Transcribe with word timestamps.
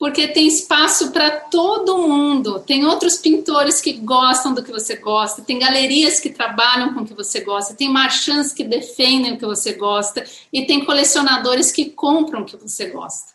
porque 0.00 0.28
tem 0.28 0.46
espaço 0.46 1.10
para 1.12 1.30
todo 1.30 1.98
mundo. 1.98 2.60
Tem 2.60 2.86
outros 2.86 3.18
pintores 3.18 3.82
que 3.82 3.92
gostam 3.92 4.54
do 4.54 4.64
que 4.64 4.72
você 4.72 4.96
gosta, 4.96 5.42
tem 5.42 5.58
galerias 5.58 6.18
que 6.18 6.30
trabalham 6.30 6.94
com 6.94 7.02
o 7.02 7.06
que 7.06 7.12
você 7.12 7.40
gosta, 7.40 7.74
tem 7.74 7.90
marchands 7.90 8.50
que 8.50 8.64
defendem 8.64 9.34
o 9.34 9.38
que 9.38 9.44
você 9.44 9.74
gosta 9.74 10.24
e 10.50 10.64
tem 10.64 10.82
colecionadores 10.86 11.70
que 11.70 11.90
compram 11.90 12.40
o 12.40 12.46
que 12.46 12.56
você 12.56 12.86
gosta. 12.86 13.34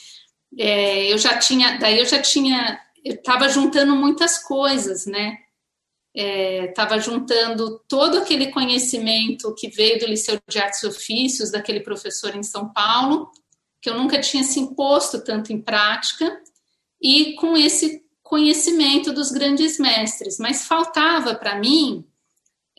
é, 0.59 1.13
eu 1.13 1.19
já 1.19 1.39
tinha, 1.39 1.79
daí 1.79 1.99
eu 1.99 2.07
já 2.07 2.21
tinha, 2.21 2.81
eu 3.05 3.15
estava 3.15 3.49
juntando 3.49 3.95
muitas 3.95 4.39
coisas, 4.39 5.07
né? 5.07 5.39
Estava 6.15 6.97
é, 6.97 7.01
juntando 7.01 7.81
todo 7.89 8.19
aquele 8.19 8.53
conhecimento 8.53 9.53
que 9.55 9.69
veio 9.69 9.99
do 9.99 10.07
Liceu 10.07 10.39
de 10.49 10.59
Artes 10.59 10.83
e 10.83 10.87
Ofícios, 10.87 11.51
daquele 11.51 11.81
professor 11.81 12.37
em 12.37 12.43
São 12.43 12.73
Paulo, 12.73 13.31
que 13.83 13.91
eu 13.91 13.99
nunca 13.99 14.21
tinha 14.21 14.45
se 14.45 14.61
imposto 14.61 15.23
tanto 15.25 15.53
em 15.53 15.61
prática, 15.61 16.41
e 17.03 17.35
com 17.35 17.57
esse 17.57 18.05
conhecimento 18.23 19.13
dos 19.13 19.31
grandes 19.31 19.79
mestres, 19.79 20.39
mas 20.39 20.67
faltava 20.67 21.35
para 21.35 21.59
mim 21.59 22.07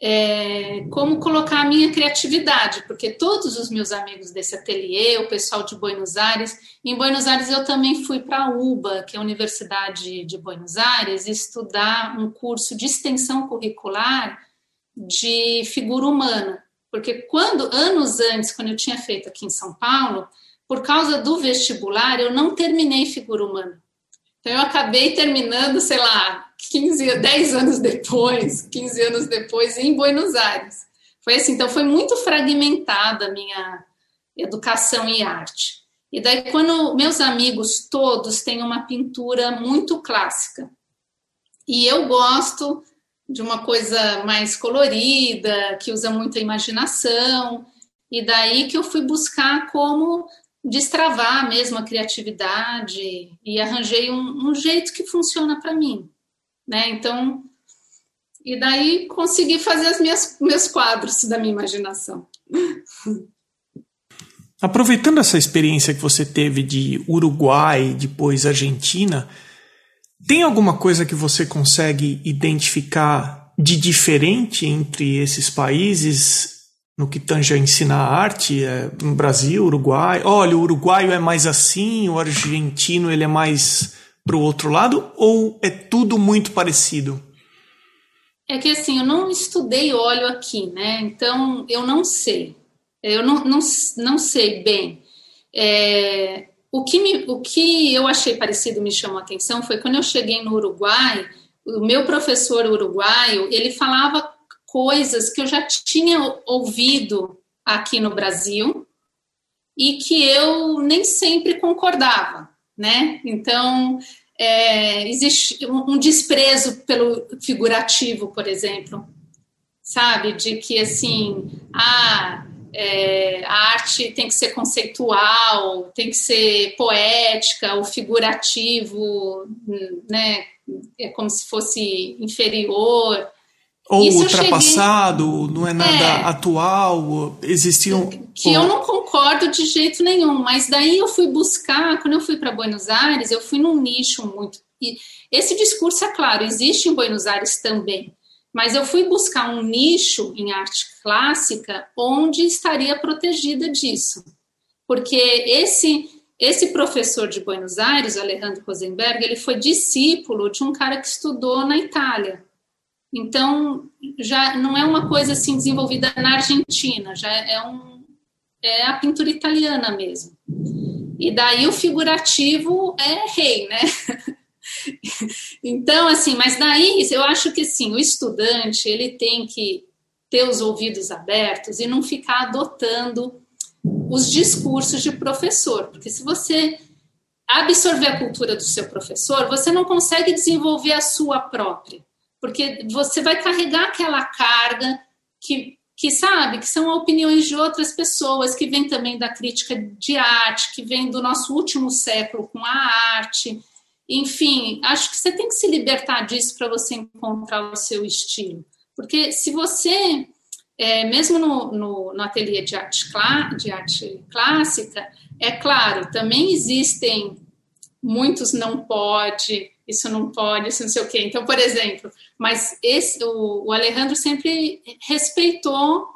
é, 0.01 0.81
como 0.89 1.19
colocar 1.19 1.61
a 1.61 1.65
minha 1.65 1.91
criatividade, 1.91 2.83
porque 2.85 3.11
todos 3.11 3.57
os 3.57 3.69
meus 3.69 3.91
amigos 3.91 4.31
desse 4.31 4.55
ateliê, 4.55 5.17
o 5.19 5.27
pessoal 5.27 5.63
de 5.63 5.75
Buenos 5.75 6.17
Aires, 6.17 6.57
em 6.83 6.95
Buenos 6.95 7.27
Aires 7.27 7.49
eu 7.49 7.63
também 7.63 8.03
fui 8.03 8.19
para 8.19 8.45
a 8.45 8.49
UBA, 8.49 9.03
que 9.03 9.15
é 9.15 9.19
a 9.19 9.23
Universidade 9.23 10.25
de 10.25 10.37
Buenos 10.37 10.75
Aires, 10.75 11.27
estudar 11.27 12.19
um 12.19 12.29
curso 12.29 12.75
de 12.75 12.85
extensão 12.85 13.47
curricular 13.47 14.39
de 14.95 15.63
figura 15.65 16.05
humana, 16.05 16.63
porque 16.91 17.21
quando 17.23 17.73
anos 17.73 18.19
antes, 18.19 18.53
quando 18.53 18.69
eu 18.69 18.75
tinha 18.75 18.97
feito 18.97 19.27
aqui 19.29 19.45
em 19.45 19.49
São 19.49 19.73
Paulo, 19.73 20.27
por 20.67 20.81
causa 20.81 21.21
do 21.21 21.37
vestibular, 21.37 22.19
eu 22.19 22.33
não 22.33 22.55
terminei 22.55 23.05
figura 23.05 23.45
humana. 23.45 23.81
Então, 24.45 24.53
eu 24.53 24.61
acabei 24.61 25.15
terminando, 25.15 25.81
sei 25.81 25.97
lá, 25.97 26.51
15, 26.69 27.17
10 27.17 27.55
anos 27.55 27.79
depois, 27.79 28.61
15 28.61 29.01
anos 29.01 29.27
depois, 29.27 29.75
em 29.75 29.95
Buenos 29.95 30.35
Aires. 30.35 30.85
Foi 31.23 31.33
assim, 31.33 31.53
então 31.53 31.67
foi 31.67 31.83
muito 31.83 32.15
fragmentada 32.17 33.25
a 33.25 33.31
minha, 33.31 33.83
educação 34.37 35.09
e 35.09 35.23
arte. 35.23 35.83
E 36.11 36.21
daí, 36.21 36.51
quando 36.51 36.93
meus 36.95 37.19
amigos 37.19 37.87
todos 37.89 38.43
têm 38.43 38.61
uma 38.61 38.85
pintura 38.85 39.51
muito 39.51 39.99
clássica, 40.01 40.69
e 41.67 41.87
eu 41.87 42.07
gosto 42.07 42.83
de 43.27 43.41
uma 43.41 43.65
coisa 43.65 44.23
mais 44.23 44.55
colorida, 44.55 45.75
que 45.81 45.91
usa 45.91 46.11
muita 46.11 46.39
imaginação, 46.39 47.65
e 48.11 48.23
daí 48.23 48.67
que 48.67 48.77
eu 48.77 48.83
fui 48.83 49.01
buscar 49.01 49.71
como 49.71 50.27
destravar 50.67 51.47
mesmo 51.47 51.77
a 51.77 51.83
criatividade 51.83 53.31
e 53.45 53.61
arranjei 53.61 54.09
um, 54.09 54.49
um 54.49 54.55
jeito 54.55 54.91
que 54.91 55.05
funciona 55.05 55.61
para 55.61 55.75
mim, 55.75 56.09
né? 56.67 56.89
Então, 56.89 57.43
e 58.43 58.59
daí 58.59 59.07
consegui 59.07 59.59
fazer 59.59 59.91
os 59.91 60.39
meus 60.41 60.67
quadros 60.67 61.23
da 61.25 61.37
minha 61.37 61.53
imaginação. 61.53 62.27
Aproveitando 64.61 65.19
essa 65.19 65.37
experiência 65.37 65.93
que 65.93 66.01
você 66.01 66.25
teve 66.25 66.63
de 66.63 67.03
Uruguai, 67.07 67.93
depois 67.93 68.45
Argentina, 68.45 69.29
tem 70.25 70.41
alguma 70.41 70.77
coisa 70.77 71.05
que 71.05 71.13
você 71.13 71.45
consegue 71.45 72.21
identificar 72.25 73.53
de 73.59 73.77
diferente 73.77 74.65
entre 74.65 75.17
esses 75.17 75.49
países 75.49 76.54
no 76.97 77.09
que 77.09 77.19
tange 77.19 77.53
a 77.53 77.57
ensinar 77.57 77.97
arte 77.97 78.63
é, 78.63 78.89
no 79.01 79.15
Brasil, 79.15 79.65
Uruguai? 79.65 80.21
Olha, 80.23 80.57
o 80.57 80.61
uruguaio 80.61 81.11
é 81.11 81.19
mais 81.19 81.45
assim, 81.45 82.07
o 82.07 82.19
argentino 82.19 83.11
ele 83.11 83.23
é 83.23 83.27
mais 83.27 83.95
para 84.25 84.35
o 84.35 84.41
outro 84.41 84.69
lado, 84.69 85.11
ou 85.15 85.59
é 85.61 85.69
tudo 85.69 86.17
muito 86.17 86.51
parecido? 86.51 87.21
É 88.47 88.57
que 88.57 88.69
assim, 88.69 88.99
eu 88.99 89.05
não 89.05 89.29
estudei 89.29 89.93
óleo 89.93 90.27
aqui, 90.27 90.67
né? 90.67 91.01
Então 91.01 91.65
eu 91.69 91.85
não 91.85 92.03
sei. 92.03 92.55
Eu 93.03 93.23
não, 93.23 93.43
não, 93.43 93.59
não 93.97 94.17
sei 94.17 94.63
bem. 94.63 95.03
É, 95.53 96.47
o, 96.71 96.83
que 96.83 96.99
me, 96.99 97.25
o 97.27 97.39
que 97.41 97.93
eu 97.93 98.07
achei 98.07 98.35
parecido 98.35 98.81
me 98.81 98.91
chamou 98.91 99.19
a 99.19 99.21
atenção 99.21 99.61
foi 99.61 99.77
quando 99.77 99.95
eu 99.95 100.03
cheguei 100.03 100.43
no 100.43 100.53
Uruguai, 100.53 101.27
o 101.65 101.79
meu 101.79 102.05
professor 102.05 102.65
uruguaio, 102.65 103.47
ele 103.51 103.71
falava 103.71 104.34
coisas 104.75 105.29
que 105.29 105.39
eu 105.39 105.47
já 105.47 105.61
tinha 105.61 106.19
ouvido 106.45 107.39
aqui 107.63 107.97
no 108.01 108.13
Brasil 108.13 108.85
e 109.77 109.99
que 109.99 110.21
eu 110.21 110.79
nem 110.79 111.05
sempre 111.05 111.61
concordava, 111.61 112.49
né? 112.77 113.21
Então, 113.23 113.99
é, 114.37 115.07
existe 115.07 115.65
um 115.65 115.97
desprezo 115.97 116.81
pelo 116.81 117.25
figurativo, 117.41 118.33
por 118.33 118.49
exemplo, 118.49 119.07
sabe? 119.81 120.33
De 120.33 120.57
que, 120.57 120.77
assim, 120.77 121.49
ah, 121.73 122.45
é, 122.73 123.45
a 123.45 123.71
arte 123.75 124.11
tem 124.11 124.27
que 124.27 124.33
ser 124.33 124.53
conceitual, 124.53 125.89
tem 125.95 126.09
que 126.09 126.17
ser 126.17 126.75
poética, 126.75 127.75
o 127.75 127.85
figurativo, 127.85 129.47
né? 130.11 130.43
É 130.99 131.07
como 131.11 131.29
se 131.29 131.45
fosse 131.45 132.17
inferior. 132.19 133.33
Ou 133.87 134.03
Isso 134.03 134.19
ultrapassado, 134.19 135.23
cheguei... 135.23 135.53
não 135.53 135.67
é 135.67 135.73
nada 135.73 135.91
é, 135.91 136.23
atual, 136.23 137.37
existiam. 137.43 138.09
Que 138.33 138.51
eu 138.51 138.67
não 138.67 138.81
concordo 138.81 139.51
de 139.51 139.65
jeito 139.65 140.03
nenhum, 140.03 140.39
mas 140.39 140.67
daí 140.67 140.97
eu 140.97 141.07
fui 141.07 141.27
buscar, 141.27 142.01
quando 142.01 142.15
eu 142.15 142.21
fui 142.21 142.37
para 142.37 142.51
Buenos 142.51 142.89
Aires, 142.89 143.29
eu 143.29 143.39
fui 143.39 143.59
num 143.59 143.79
nicho 143.79 144.25
muito. 144.25 144.59
E 144.81 144.97
esse 145.31 145.55
discurso, 145.55 146.03
é 146.03 146.11
claro, 146.11 146.43
existe 146.43 146.89
em 146.89 146.95
Buenos 146.95 147.27
Aires 147.27 147.61
também, 147.61 148.11
mas 148.51 148.73
eu 148.73 148.85
fui 148.85 149.03
buscar 149.03 149.49
um 149.49 149.61
nicho 149.61 150.33
em 150.35 150.51
arte 150.51 150.85
clássica 151.03 151.87
onde 151.95 152.41
estaria 152.41 152.97
protegida 152.97 153.69
disso. 153.69 154.23
Porque 154.87 155.15
esse 155.15 156.09
esse 156.37 156.73
professor 156.73 157.29
de 157.29 157.39
Buenos 157.39 157.77
Aires, 157.77 158.17
Alejandro 158.17 158.61
Rosenberg, 158.67 159.23
ele 159.23 159.37
foi 159.37 159.55
discípulo 159.55 160.49
de 160.49 160.63
um 160.63 160.73
cara 160.73 160.99
que 160.99 161.07
estudou 161.07 161.65
na 161.65 161.77
Itália. 161.77 162.43
Então, 163.15 163.89
já 164.19 164.57
não 164.57 164.77
é 164.77 164.83
uma 164.83 165.07
coisa 165.07 165.31
assim 165.31 165.55
desenvolvida 165.55 166.13
na 166.17 166.33
Argentina, 166.33 167.15
já 167.15 167.31
é, 167.31 167.65
um, 167.65 168.03
é 168.61 168.87
a 168.87 168.97
pintura 168.97 169.29
italiana 169.29 169.95
mesmo. 169.95 170.37
E 171.17 171.31
daí 171.31 171.65
o 171.65 171.71
figurativo 171.71 172.93
é 172.99 173.31
rei, 173.31 173.69
né? 173.69 173.79
então, 175.63 176.09
assim, 176.09 176.35
mas 176.35 176.59
daí 176.59 177.07
eu 177.09 177.23
acho 177.23 177.53
que 177.53 177.63
sim, 177.63 177.93
o 177.93 177.97
estudante 177.97 178.89
ele 178.89 179.11
tem 179.11 179.47
que 179.47 179.85
ter 180.29 180.45
os 180.49 180.59
ouvidos 180.59 181.09
abertos 181.09 181.79
e 181.79 181.87
não 181.87 182.03
ficar 182.03 182.47
adotando 182.47 183.41
os 184.09 184.29
discursos 184.29 185.01
de 185.01 185.13
professor, 185.13 185.87
porque 185.87 186.09
se 186.09 186.21
você 186.21 186.77
absorver 187.47 188.07
a 188.07 188.19
cultura 188.19 188.57
do 188.57 188.63
seu 188.63 188.89
professor, 188.89 189.47
você 189.47 189.71
não 189.71 189.85
consegue 189.85 190.33
desenvolver 190.33 190.91
a 190.91 190.99
sua 190.99 191.39
própria 191.39 192.03
porque 192.41 192.85
você 192.91 193.21
vai 193.21 193.41
carregar 193.41 193.85
aquela 193.85 194.23
carga 194.25 194.99
que, 195.41 195.77
que 195.95 196.11
sabe, 196.11 196.59
que 196.59 196.67
são 196.67 196.89
opiniões 196.97 197.45
de 197.47 197.55
outras 197.55 197.93
pessoas, 197.93 198.55
que 198.55 198.67
vem 198.67 198.87
também 198.87 199.17
da 199.17 199.29
crítica 199.29 199.75
de 199.75 200.17
arte, 200.17 200.73
que 200.73 200.83
vem 200.83 201.09
do 201.09 201.21
nosso 201.21 201.53
último 201.53 201.89
século 201.89 202.47
com 202.47 202.63
a 202.63 203.17
arte. 203.17 203.61
Enfim, 204.07 204.81
acho 204.83 205.09
que 205.09 205.17
você 205.17 205.31
tem 205.31 205.47
que 205.47 205.55
se 205.55 205.67
libertar 205.67 206.21
disso 206.21 206.57
para 206.57 206.69
você 206.69 206.95
encontrar 206.95 207.71
o 207.71 207.75
seu 207.75 208.05
estilo. 208.05 208.63
Porque 208.95 209.31
se 209.31 209.51
você, 209.51 210.27
é, 210.77 211.05
mesmo 211.05 211.39
no, 211.39 211.71
no, 211.71 212.13
no 212.13 212.23
ateliê 212.23 212.61
de 212.61 212.75
arte, 212.75 213.05
de 213.57 213.71
arte 213.71 214.23
clássica, 214.29 215.07
é 215.39 215.51
claro, 215.51 216.11
também 216.11 216.53
existem 216.53 217.37
muitos 218.01 218.53
não 218.53 218.85
pode, 218.85 219.71
isso 219.87 220.09
não 220.09 220.31
pode, 220.31 220.69
isso 220.69 220.83
não 220.83 220.89
sei 220.89 221.01
o 221.01 221.07
quê. 221.07 221.21
Então, 221.21 221.45
por 221.45 221.59
exemplo, 221.59 222.11
mas 222.37 222.77
esse, 222.81 223.23
o, 223.23 223.65
o 223.65 223.71
Alejandro 223.71 224.15
sempre 224.15 224.81
respeitou 225.07 226.07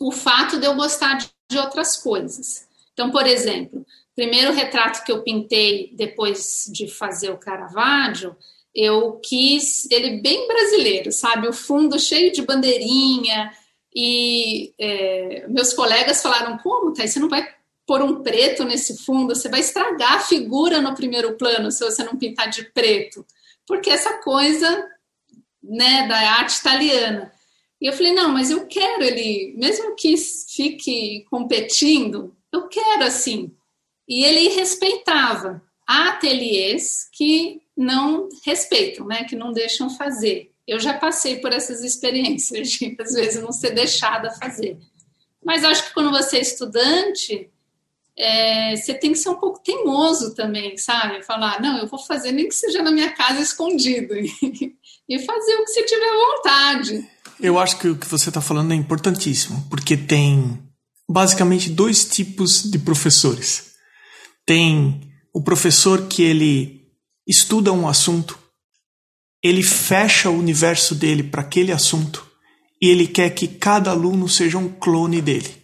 o 0.00 0.12
fato 0.12 0.58
de 0.58 0.66
eu 0.66 0.74
gostar 0.74 1.14
de, 1.14 1.28
de 1.50 1.58
outras 1.58 1.96
coisas. 1.96 2.66
Então, 2.92 3.10
por 3.10 3.26
exemplo, 3.26 3.84
primeiro 4.14 4.52
retrato 4.52 5.04
que 5.04 5.12
eu 5.12 5.22
pintei 5.22 5.92
depois 5.94 6.64
de 6.72 6.88
fazer 6.88 7.30
o 7.30 7.38
Caravaggio, 7.38 8.36
eu 8.74 9.20
quis 9.22 9.88
ele 9.90 10.20
bem 10.20 10.48
brasileiro, 10.48 11.12
sabe? 11.12 11.48
O 11.48 11.52
fundo 11.52 11.98
cheio 11.98 12.32
de 12.32 12.42
bandeirinha. 12.42 13.52
E 13.94 14.74
é, 14.78 15.46
meus 15.48 15.72
colegas 15.72 16.20
falaram: 16.20 16.58
como, 16.58 16.92
Thaís, 16.92 17.12
você 17.12 17.20
não 17.20 17.28
vai 17.28 17.48
pôr 17.86 18.02
um 18.02 18.22
preto 18.22 18.64
nesse 18.64 19.04
fundo, 19.04 19.34
você 19.34 19.48
vai 19.48 19.60
estragar 19.60 20.14
a 20.14 20.20
figura 20.20 20.80
no 20.80 20.94
primeiro 20.94 21.36
plano 21.36 21.70
se 21.70 21.84
você 21.84 22.02
não 22.02 22.16
pintar 22.16 22.48
de 22.48 22.64
preto, 22.72 23.26
porque 23.66 23.90
essa 23.90 24.18
coisa, 24.18 24.88
né, 25.62 26.06
da 26.08 26.16
arte 26.32 26.58
italiana. 26.58 27.32
E 27.80 27.86
eu 27.86 27.92
falei, 27.92 28.12
não, 28.12 28.30
mas 28.30 28.50
eu 28.50 28.66
quero 28.66 29.02
ele, 29.02 29.54
mesmo 29.56 29.94
que 29.94 30.16
fique 30.16 31.24
competindo, 31.28 32.34
eu 32.52 32.68
quero 32.68 33.04
assim. 33.04 33.52
E 34.08 34.24
ele 34.24 34.48
respeitava. 34.48 35.62
Há 35.86 36.10
ateliês 36.10 37.08
que 37.12 37.60
não 37.76 38.28
respeitam, 38.44 39.06
né, 39.06 39.24
que 39.24 39.36
não 39.36 39.52
deixam 39.52 39.90
fazer. 39.90 40.50
Eu 40.66 40.80
já 40.80 40.94
passei 40.94 41.40
por 41.40 41.52
essas 41.52 41.82
experiências 41.82 42.70
de, 42.70 42.96
às 42.98 43.12
vezes, 43.12 43.42
não 43.42 43.52
ser 43.52 43.72
deixada 43.72 44.30
fazer. 44.30 44.78
Mas 45.44 45.62
acho 45.62 45.88
que 45.88 45.94
quando 45.94 46.10
você 46.10 46.38
é 46.38 46.40
estudante, 46.40 47.50
é, 48.16 48.76
você 48.76 48.94
tem 48.94 49.12
que 49.12 49.18
ser 49.18 49.28
um 49.28 49.36
pouco 49.36 49.62
teimoso 49.62 50.34
também, 50.34 50.76
sabe? 50.76 51.24
Falar, 51.24 51.60
não, 51.60 51.78
eu 51.78 51.86
vou 51.86 51.98
fazer 51.98 52.32
nem 52.32 52.48
que 52.48 52.54
seja 52.54 52.82
na 52.82 52.90
minha 52.90 53.12
casa 53.12 53.40
escondido 53.40 54.14
e 55.08 55.18
fazer 55.18 55.54
o 55.56 55.64
que 55.64 55.70
você 55.70 55.84
tiver 55.84 56.12
vontade. 56.12 57.08
Eu 57.40 57.58
acho 57.58 57.78
que 57.78 57.88
o 57.88 57.96
que 57.96 58.06
você 58.06 58.28
está 58.30 58.40
falando 58.40 58.72
é 58.72 58.76
importantíssimo, 58.76 59.66
porque 59.68 59.96
tem 59.96 60.62
basicamente 61.08 61.70
dois 61.70 62.04
tipos 62.04 62.62
de 62.62 62.78
professores. 62.78 63.72
Tem 64.46 65.00
o 65.32 65.42
professor 65.42 66.06
que 66.06 66.22
ele 66.22 66.82
estuda 67.26 67.72
um 67.72 67.88
assunto, 67.88 68.38
ele 69.42 69.62
fecha 69.62 70.30
o 70.30 70.38
universo 70.38 70.94
dele 70.94 71.24
para 71.24 71.42
aquele 71.42 71.72
assunto 71.72 72.26
e 72.80 72.88
ele 72.88 73.06
quer 73.06 73.30
que 73.30 73.48
cada 73.48 73.90
aluno 73.90 74.28
seja 74.28 74.58
um 74.58 74.68
clone 74.68 75.20
dele. 75.20 75.63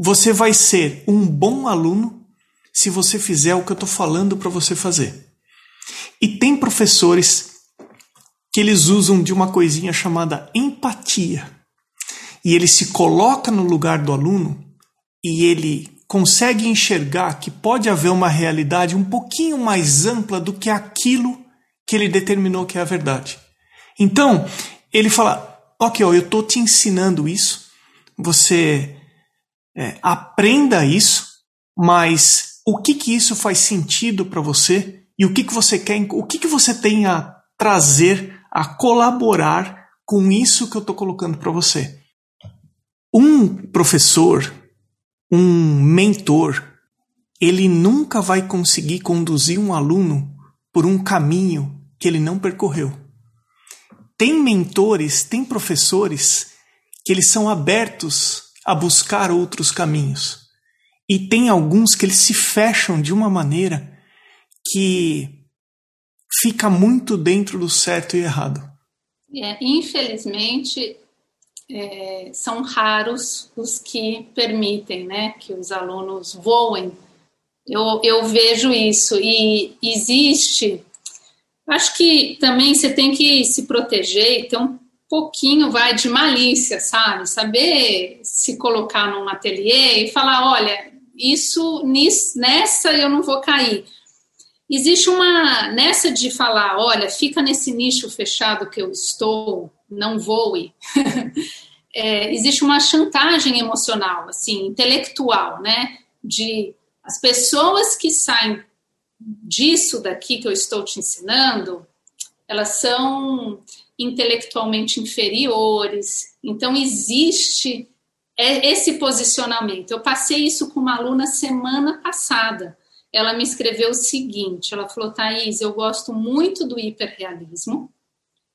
Você 0.00 0.32
vai 0.32 0.54
ser 0.54 1.02
um 1.08 1.26
bom 1.26 1.66
aluno 1.66 2.24
se 2.72 2.88
você 2.88 3.18
fizer 3.18 3.56
o 3.56 3.64
que 3.64 3.72
eu 3.72 3.74
estou 3.74 3.88
falando 3.88 4.36
para 4.36 4.48
você 4.48 4.76
fazer. 4.76 5.26
E 6.22 6.28
tem 6.38 6.56
professores 6.56 7.50
que 8.52 8.60
eles 8.60 8.86
usam 8.86 9.20
de 9.20 9.32
uma 9.32 9.50
coisinha 9.50 9.92
chamada 9.92 10.48
empatia. 10.54 11.50
E 12.44 12.54
ele 12.54 12.68
se 12.68 12.86
coloca 12.92 13.50
no 13.50 13.64
lugar 13.64 13.98
do 13.98 14.12
aluno 14.12 14.64
e 15.24 15.44
ele 15.44 15.90
consegue 16.06 16.68
enxergar 16.68 17.40
que 17.40 17.50
pode 17.50 17.88
haver 17.88 18.12
uma 18.12 18.28
realidade 18.28 18.94
um 18.94 19.02
pouquinho 19.04 19.58
mais 19.58 20.06
ampla 20.06 20.40
do 20.40 20.52
que 20.52 20.70
aquilo 20.70 21.44
que 21.84 21.96
ele 21.96 22.08
determinou 22.08 22.64
que 22.64 22.78
é 22.78 22.80
a 22.80 22.84
verdade. 22.84 23.36
Então, 23.98 24.48
ele 24.92 25.10
fala: 25.10 25.58
Ok, 25.80 26.06
ó, 26.06 26.14
eu 26.14 26.20
estou 26.20 26.44
te 26.44 26.60
ensinando 26.60 27.28
isso, 27.28 27.66
você 28.16 28.97
É, 29.78 29.96
aprenda 30.02 30.84
isso, 30.84 31.28
mas 31.76 32.60
o 32.66 32.82
que 32.82 32.94
que 32.94 33.14
isso 33.14 33.36
faz 33.36 33.58
sentido 33.58 34.26
para 34.26 34.40
você 34.40 35.04
e 35.16 35.24
o 35.24 35.32
que 35.32 35.44
que 35.44 35.54
você 35.54 35.78
quer, 35.78 36.04
o 36.10 36.26
que 36.26 36.36
que 36.36 36.48
você 36.48 36.74
tem 36.74 37.06
a 37.06 37.36
trazer, 37.56 38.40
a 38.50 38.64
colaborar 38.64 39.86
com 40.04 40.32
isso 40.32 40.68
que 40.68 40.76
eu 40.76 40.80
estou 40.80 40.96
colocando 40.96 41.38
para 41.38 41.52
você. 41.52 42.00
Um 43.14 43.54
professor, 43.68 44.52
um 45.30 45.80
mentor, 45.80 46.60
ele 47.40 47.68
nunca 47.68 48.20
vai 48.20 48.46
conseguir 48.46 48.98
conduzir 48.98 49.60
um 49.60 49.72
aluno 49.72 50.34
por 50.72 50.84
um 50.84 50.98
caminho 50.98 51.80
que 52.00 52.08
ele 52.08 52.18
não 52.18 52.36
percorreu. 52.36 52.92
Tem 54.16 54.34
mentores, 54.34 55.22
tem 55.22 55.44
professores 55.44 56.48
que 57.04 57.12
eles 57.12 57.30
são 57.30 57.48
abertos 57.48 58.47
a 58.68 58.74
buscar 58.74 59.30
outros 59.30 59.70
caminhos. 59.70 60.40
E 61.08 61.18
tem 61.18 61.48
alguns 61.48 61.94
que 61.94 62.04
eles 62.04 62.18
se 62.18 62.34
fecham 62.34 63.00
de 63.00 63.14
uma 63.14 63.30
maneira 63.30 63.98
que 64.70 65.26
fica 66.42 66.68
muito 66.68 67.16
dentro 67.16 67.58
do 67.58 67.70
certo 67.70 68.14
e 68.14 68.20
errado. 68.20 68.60
É, 69.34 69.56
infelizmente, 69.64 70.98
é, 71.70 72.30
são 72.34 72.60
raros 72.60 73.50
os 73.56 73.78
que 73.78 74.26
permitem 74.34 75.06
né, 75.06 75.30
que 75.40 75.54
os 75.54 75.72
alunos 75.72 76.34
voem. 76.34 76.92
Eu, 77.66 78.02
eu 78.04 78.26
vejo 78.26 78.70
isso 78.70 79.18
e 79.18 79.78
existe. 79.82 80.84
Acho 81.66 81.96
que 81.96 82.36
também 82.38 82.74
você 82.74 82.92
tem 82.92 83.12
que 83.12 83.46
se 83.46 83.62
proteger 83.62 84.40
e 84.40 84.44
ter 84.46 84.58
um 84.58 84.78
pouquinho 85.08 85.70
vai 85.70 85.94
de 85.94 86.08
malícia, 86.08 86.80
sabe? 86.80 87.28
Saber 87.28 88.20
se 88.22 88.56
colocar 88.56 89.10
num 89.10 89.28
ateliê 89.28 90.04
e 90.04 90.12
falar, 90.12 90.52
olha, 90.52 90.92
isso 91.16 91.82
nessa 92.34 92.92
eu 92.92 93.08
não 93.08 93.22
vou 93.22 93.40
cair. 93.40 93.84
Existe 94.70 95.08
uma 95.08 95.68
nessa 95.72 96.12
de 96.12 96.30
falar, 96.30 96.78
olha, 96.78 97.08
fica 97.08 97.40
nesse 97.40 97.72
nicho 97.72 98.10
fechado 98.10 98.68
que 98.68 98.82
eu 98.82 98.90
estou, 98.90 99.72
não 99.90 100.18
voe. 100.18 100.74
é, 101.94 102.32
existe 102.34 102.62
uma 102.62 102.78
chantagem 102.78 103.58
emocional, 103.58 104.28
assim, 104.28 104.66
intelectual, 104.66 105.62
né? 105.62 105.98
De 106.22 106.74
as 107.02 107.18
pessoas 107.18 107.96
que 107.96 108.10
saem 108.10 108.62
disso 109.18 110.02
daqui 110.02 110.38
que 110.38 110.46
eu 110.46 110.52
estou 110.52 110.84
te 110.84 110.98
ensinando, 110.98 111.86
elas 112.46 112.76
são 112.76 113.58
intelectualmente 113.98 115.00
inferiores. 115.00 116.36
Então 116.42 116.76
existe 116.76 117.88
é, 118.36 118.70
esse 118.70 118.94
posicionamento. 118.94 119.90
Eu 119.90 120.00
passei 120.00 120.44
isso 120.44 120.70
com 120.70 120.80
uma 120.80 120.96
aluna 120.96 121.26
semana 121.26 122.00
passada 122.02 122.78
ela 123.12 123.32
me 123.32 123.42
escreveu 123.42 123.90
o 123.90 123.94
seguinte: 123.94 124.72
ela 124.74 124.88
falou, 124.88 125.12
Thaís, 125.12 125.60
eu 125.60 125.72
gosto 125.72 126.12
muito 126.12 126.66
do 126.66 126.78
hiperrealismo, 126.78 127.92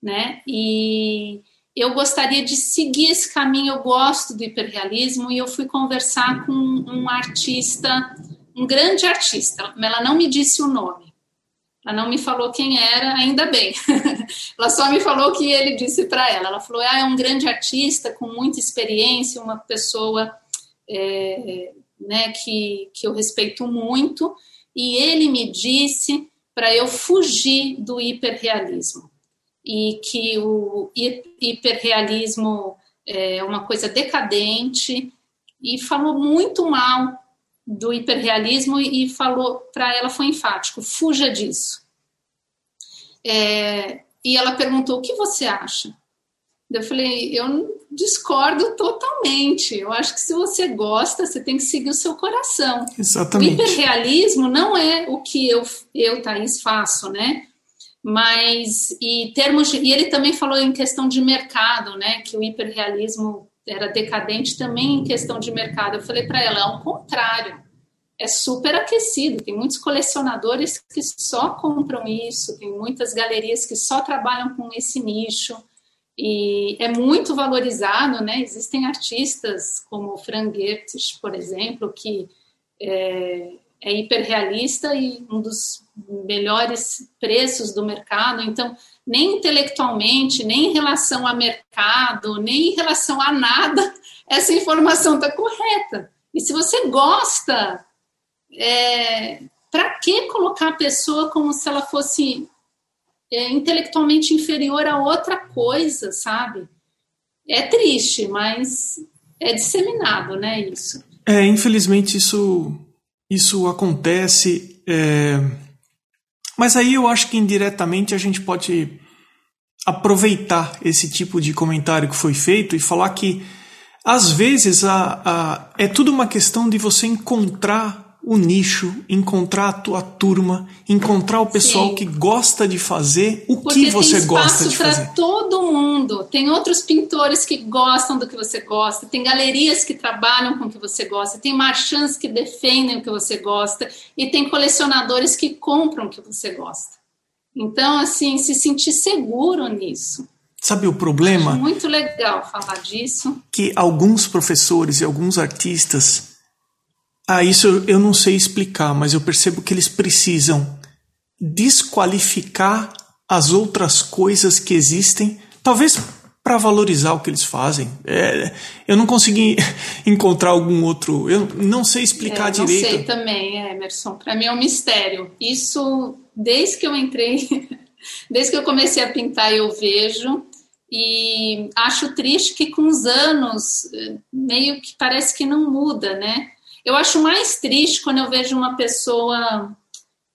né? 0.02 0.42
E 0.48 1.42
eu 1.76 1.94
gostaria 1.94 2.44
de 2.44 2.56
seguir 2.56 3.10
esse 3.10 3.34
caminho, 3.34 3.74
eu 3.74 3.82
gosto 3.82 4.36
do 4.36 4.44
hiperrealismo, 4.44 5.32
e 5.32 5.38
eu 5.38 5.48
fui 5.48 5.66
conversar 5.66 6.46
com 6.46 6.52
um 6.52 7.10
artista, 7.10 8.16
um 8.56 8.68
grande 8.68 9.06
artista, 9.06 9.74
ela 9.78 10.02
não 10.02 10.16
me 10.16 10.28
disse 10.28 10.62
o 10.62 10.68
nome. 10.68 11.03
Ela 11.86 11.96
não 11.96 12.10
me 12.10 12.18
falou 12.18 12.52
quem 12.52 12.80
era, 12.80 13.16
ainda 13.16 13.46
bem. 13.48 13.74
ela 14.58 14.70
só 14.70 14.90
me 14.90 15.00
falou 15.00 15.30
o 15.30 15.38
que 15.38 15.52
ele 15.52 15.76
disse 15.76 16.06
para 16.06 16.30
ela. 16.30 16.48
Ela 16.48 16.60
falou: 16.60 16.82
ah, 16.82 17.00
é 17.00 17.04
um 17.04 17.16
grande 17.16 17.48
artista 17.48 18.12
com 18.12 18.28
muita 18.28 18.60
experiência, 18.60 19.42
uma 19.42 19.58
pessoa 19.58 20.34
é, 20.90 21.74
né, 22.00 22.32
que, 22.32 22.90
que 22.94 23.06
eu 23.06 23.14
respeito 23.14 23.68
muito, 23.68 24.36
e 24.76 24.98
ele 24.98 25.30
me 25.30 25.52
disse 25.52 26.30
para 26.56 26.74
eu 26.74 26.88
fugir 26.88 27.78
do 27.80 28.00
hiperrealismo 28.00 29.12
e 29.66 30.00
que 30.04 30.38
o 30.38 30.92
hiperrealismo 31.42 32.76
é 33.08 33.44
uma 33.44 33.66
coisa 33.66 33.88
decadente 33.88 35.12
e 35.62 35.82
falou 35.82 36.20
muito 36.20 36.70
mal 36.70 37.18
do 37.66 37.94
hiperrealismo 37.94 38.80
e 38.80 39.10
falou 39.10 39.60
para 39.74 39.96
ela 39.96 40.10
foi 40.10 40.28
enfático 40.28 40.82
fuja 40.82 41.30
disso 41.30 41.82
é, 43.26 44.02
e 44.24 44.36
ela 44.36 44.56
perguntou 44.56 45.00
o 45.00 45.02
que 45.02 45.14
você 45.16 45.46
acha 45.46 45.96
eu 46.74 46.84
falei, 46.84 47.38
eu 47.38 47.80
discordo 47.92 48.76
totalmente. 48.76 49.78
Eu 49.78 49.92
acho 49.94 50.14
que 50.16 50.22
se 50.22 50.34
você 50.34 50.68
gosta, 50.70 51.26
você 51.26 51.40
tem 51.40 51.58
que 51.58 51.64
seguir 51.64 51.90
o 51.90 51.94
seu 51.94 52.16
coração. 52.16 52.86
Exatamente. 52.98 53.52
O 53.52 53.54
hiperrealismo 53.54 54.48
não 54.48 54.76
é 54.76 55.06
o 55.08 55.22
que 55.22 55.48
eu, 55.48 55.62
eu 55.94 56.22
Thaís, 56.22 56.62
faço, 56.62 57.12
né? 57.12 57.44
Mas, 58.02 58.90
e 59.00 59.32
termos 59.34 59.72
de, 59.72 59.78
e 59.78 59.94
ele 59.94 60.06
também 60.06 60.34
falou 60.34 60.58
em 60.58 60.74
questão 60.74 61.08
de 61.08 61.22
mercado, 61.22 61.96
né? 61.98 62.22
Que 62.22 62.36
o 62.36 62.44
hiperrealismo 62.44 63.48
era 63.68 63.88
decadente 63.88 64.58
também 64.58 64.96
em 64.96 65.04
questão 65.04 65.40
de 65.40 65.52
mercado. 65.52 65.96
Eu 65.98 66.02
falei 66.02 66.28
para 66.28 66.42
ela, 66.44 66.62
ao 66.62 66.82
contrário, 66.82 67.62
é 68.20 68.28
super 68.28 68.76
aquecido. 68.76 69.44
Tem 69.44 69.56
muitos 69.56 69.78
colecionadores 69.78 70.80
que 70.80 71.02
só 71.02 71.52
compram 71.52 72.06
isso, 72.06 72.58
tem 72.58 72.72
muitas 72.72 73.14
galerias 73.14 73.66
que 73.66 73.76
só 73.76 74.02
trabalham 74.02 74.56
com 74.56 74.70
esse 74.74 75.00
nicho 75.00 75.56
e 76.18 76.78
é 76.80 76.90
muito 76.90 77.36
valorizado, 77.36 78.24
né? 78.24 78.40
Existem 78.40 78.86
artistas 78.86 79.80
como 79.90 80.18
Frank 80.18 80.58
Goethe, 80.58 81.20
por 81.20 81.34
exemplo, 81.34 81.92
que 81.92 82.30
é, 82.80 83.54
é 83.82 83.94
hiperrealista 83.94 84.94
e 84.94 85.26
um 85.30 85.42
dos 85.42 85.84
melhores 86.26 87.10
preços 87.20 87.74
do 87.74 87.86
mercado. 87.86 88.42
Então, 88.44 88.76
nem 89.06 89.38
intelectualmente, 89.38 90.44
nem 90.44 90.68
em 90.68 90.74
relação 90.74 91.28
a 91.28 91.34
mercado, 91.34 92.42
nem 92.42 92.72
em 92.72 92.76
relação 92.76 93.22
a 93.22 93.32
nada, 93.32 93.94
essa 94.30 94.54
informação 94.54 95.16
está 95.16 95.32
correta. 95.32 96.12
E 96.34 96.40
se 96.40 96.54
você 96.54 96.88
gosta, 96.88 97.86
é, 98.54 99.44
para 99.72 100.00
que 100.00 100.28
colocar 100.28 100.70
a 100.70 100.78
pessoa 100.78 101.30
como 101.30 101.54
se 101.54 101.68
ela 101.68 101.82
fosse 101.82 102.48
é, 103.32 103.50
intelectualmente 103.50 104.34
inferior 104.34 104.86
a 104.88 105.02
outra 105.02 105.38
coisa, 105.38 106.12
sabe? 106.12 106.68
É 107.48 107.64
triste, 107.64 108.28
mas 108.28 108.96
é 109.40 109.54
disseminado, 109.54 110.38
né? 110.38 110.62
Isso. 110.62 111.04
É, 111.26 111.46
infelizmente 111.46 112.18
isso 112.18 112.80
isso 113.34 113.68
acontece. 113.68 114.82
É... 114.88 115.40
Mas 116.58 116.76
aí 116.76 116.94
eu 116.94 117.08
acho 117.08 117.30
que 117.30 117.38
indiretamente 117.38 118.14
a 118.14 118.18
gente 118.18 118.42
pode 118.42 119.00
aproveitar 119.86 120.78
esse 120.84 121.10
tipo 121.10 121.42
de 121.42 121.54
comentário 121.54 122.10
que 122.10 122.16
foi 122.16 122.34
feito 122.34 122.76
e 122.76 122.80
falar 122.80 123.10
que 123.10 123.44
às 124.06 124.32
vezes 124.32 124.84
a, 124.84 125.22
a, 125.26 125.70
é 125.78 125.88
tudo 125.88 126.12
uma 126.12 126.28
questão 126.28 126.70
de 126.70 126.78
você 126.78 127.08
encontrar 127.08 128.03
o 128.26 128.38
nicho, 128.38 128.96
encontrar 129.10 129.68
a 129.68 129.74
tua 129.74 130.02
turma, 130.02 130.68
encontrar 130.88 131.42
o 131.42 131.46
pessoal 131.46 131.90
Sim. 131.90 131.96
que 131.96 132.06
gosta 132.06 132.66
de 132.66 132.80
fazer 132.80 133.44
o 133.50 133.58
Porque 133.58 133.86
que 133.86 133.92
você 133.92 134.22
gosta 134.22 134.70
de 134.70 134.78
fazer. 134.78 135.06
para 135.06 135.14
todo 135.14 135.62
mundo. 135.64 136.24
Tem 136.24 136.50
outros 136.50 136.82
pintores 136.82 137.46
que 137.46 137.58
gostam 137.58 138.18
do 138.18 138.26
que 138.26 138.36
você 138.36 138.62
gosta, 138.62 139.06
tem 139.06 139.24
galerias 139.24 139.84
que 139.84 139.94
trabalham 139.94 140.58
com 140.58 140.66
o 140.66 140.70
que 140.70 140.78
você 140.78 141.04
gosta, 141.06 141.38
tem 141.38 141.56
marchands 141.56 142.16
que 142.16 142.30
defendem 142.30 142.98
o 142.98 143.02
que 143.04 143.10
você 143.10 143.38
gosta 143.38 143.90
e 144.18 144.28
tem 144.32 144.50
colecionadores 144.50 145.36
que 145.36 145.50
compram 145.56 146.06
o 146.06 146.10
que 146.10 146.22
você 146.22 146.52
gosta. 146.52 146.94
Então, 147.56 148.00
assim, 148.00 148.38
se 148.38 148.56
sentir 148.56 148.94
seguro 148.94 149.68
nisso. 149.68 150.28
Sabe 150.62 150.88
o 150.88 150.94
problema? 150.94 151.52
Acho 151.52 151.60
muito 151.60 151.88
legal 151.90 152.50
falar 152.50 152.82
disso. 152.82 153.38
Que 153.52 153.74
alguns 153.76 154.28
professores 154.28 155.02
e 155.02 155.04
alguns 155.04 155.38
artistas 155.38 156.33
ah, 157.28 157.44
isso 157.44 157.84
eu 157.88 158.00
não 158.00 158.14
sei 158.14 158.36
explicar, 158.36 158.94
mas 158.94 159.14
eu 159.14 159.22
percebo 159.22 159.62
que 159.62 159.74
eles 159.74 159.88
precisam 159.88 160.78
desqualificar 161.40 162.92
as 163.28 163.52
outras 163.52 164.02
coisas 164.02 164.60
que 164.60 164.74
existem, 164.74 165.40
talvez 165.62 165.98
para 166.44 166.58
valorizar 166.58 167.14
o 167.14 167.22
que 167.22 167.30
eles 167.30 167.44
fazem. 167.44 167.90
É, 168.06 168.54
eu 168.86 168.98
não 168.98 169.06
consegui 169.06 169.56
encontrar 170.06 170.50
algum 170.50 170.84
outro. 170.84 171.30
Eu 171.30 171.48
não 171.56 171.86
sei 171.86 172.04
explicar 172.04 172.54
é, 172.54 172.58
não 172.58 172.66
direito. 172.66 172.84
Não 172.84 172.98
sei 172.98 173.04
também, 173.04 173.72
Emerson. 173.72 174.16
Para 174.16 174.36
mim 174.36 174.46
é 174.46 174.52
um 174.52 174.58
mistério. 174.58 175.32
Isso, 175.40 176.18
desde 176.36 176.78
que 176.78 176.86
eu 176.86 176.94
entrei, 176.94 177.48
desde 178.30 178.52
que 178.52 178.58
eu 178.58 178.64
comecei 178.64 179.02
a 179.02 179.12
pintar, 179.12 179.54
eu 179.54 179.72
vejo. 179.72 180.46
E 180.92 181.70
acho 181.76 182.14
triste 182.14 182.54
que 182.54 182.70
com 182.70 182.88
os 182.88 183.06
anos, 183.06 183.92
eh, 183.94 184.18
meio 184.32 184.80
que 184.80 184.94
parece 185.00 185.36
que 185.36 185.46
não 185.46 185.72
muda, 185.72 186.16
né? 186.18 186.52
Eu 186.84 186.96
acho 186.96 187.22
mais 187.22 187.60
triste 187.60 188.02
quando 188.02 188.18
eu 188.18 188.30
vejo 188.30 188.58
uma 188.58 188.76
pessoa 188.76 189.76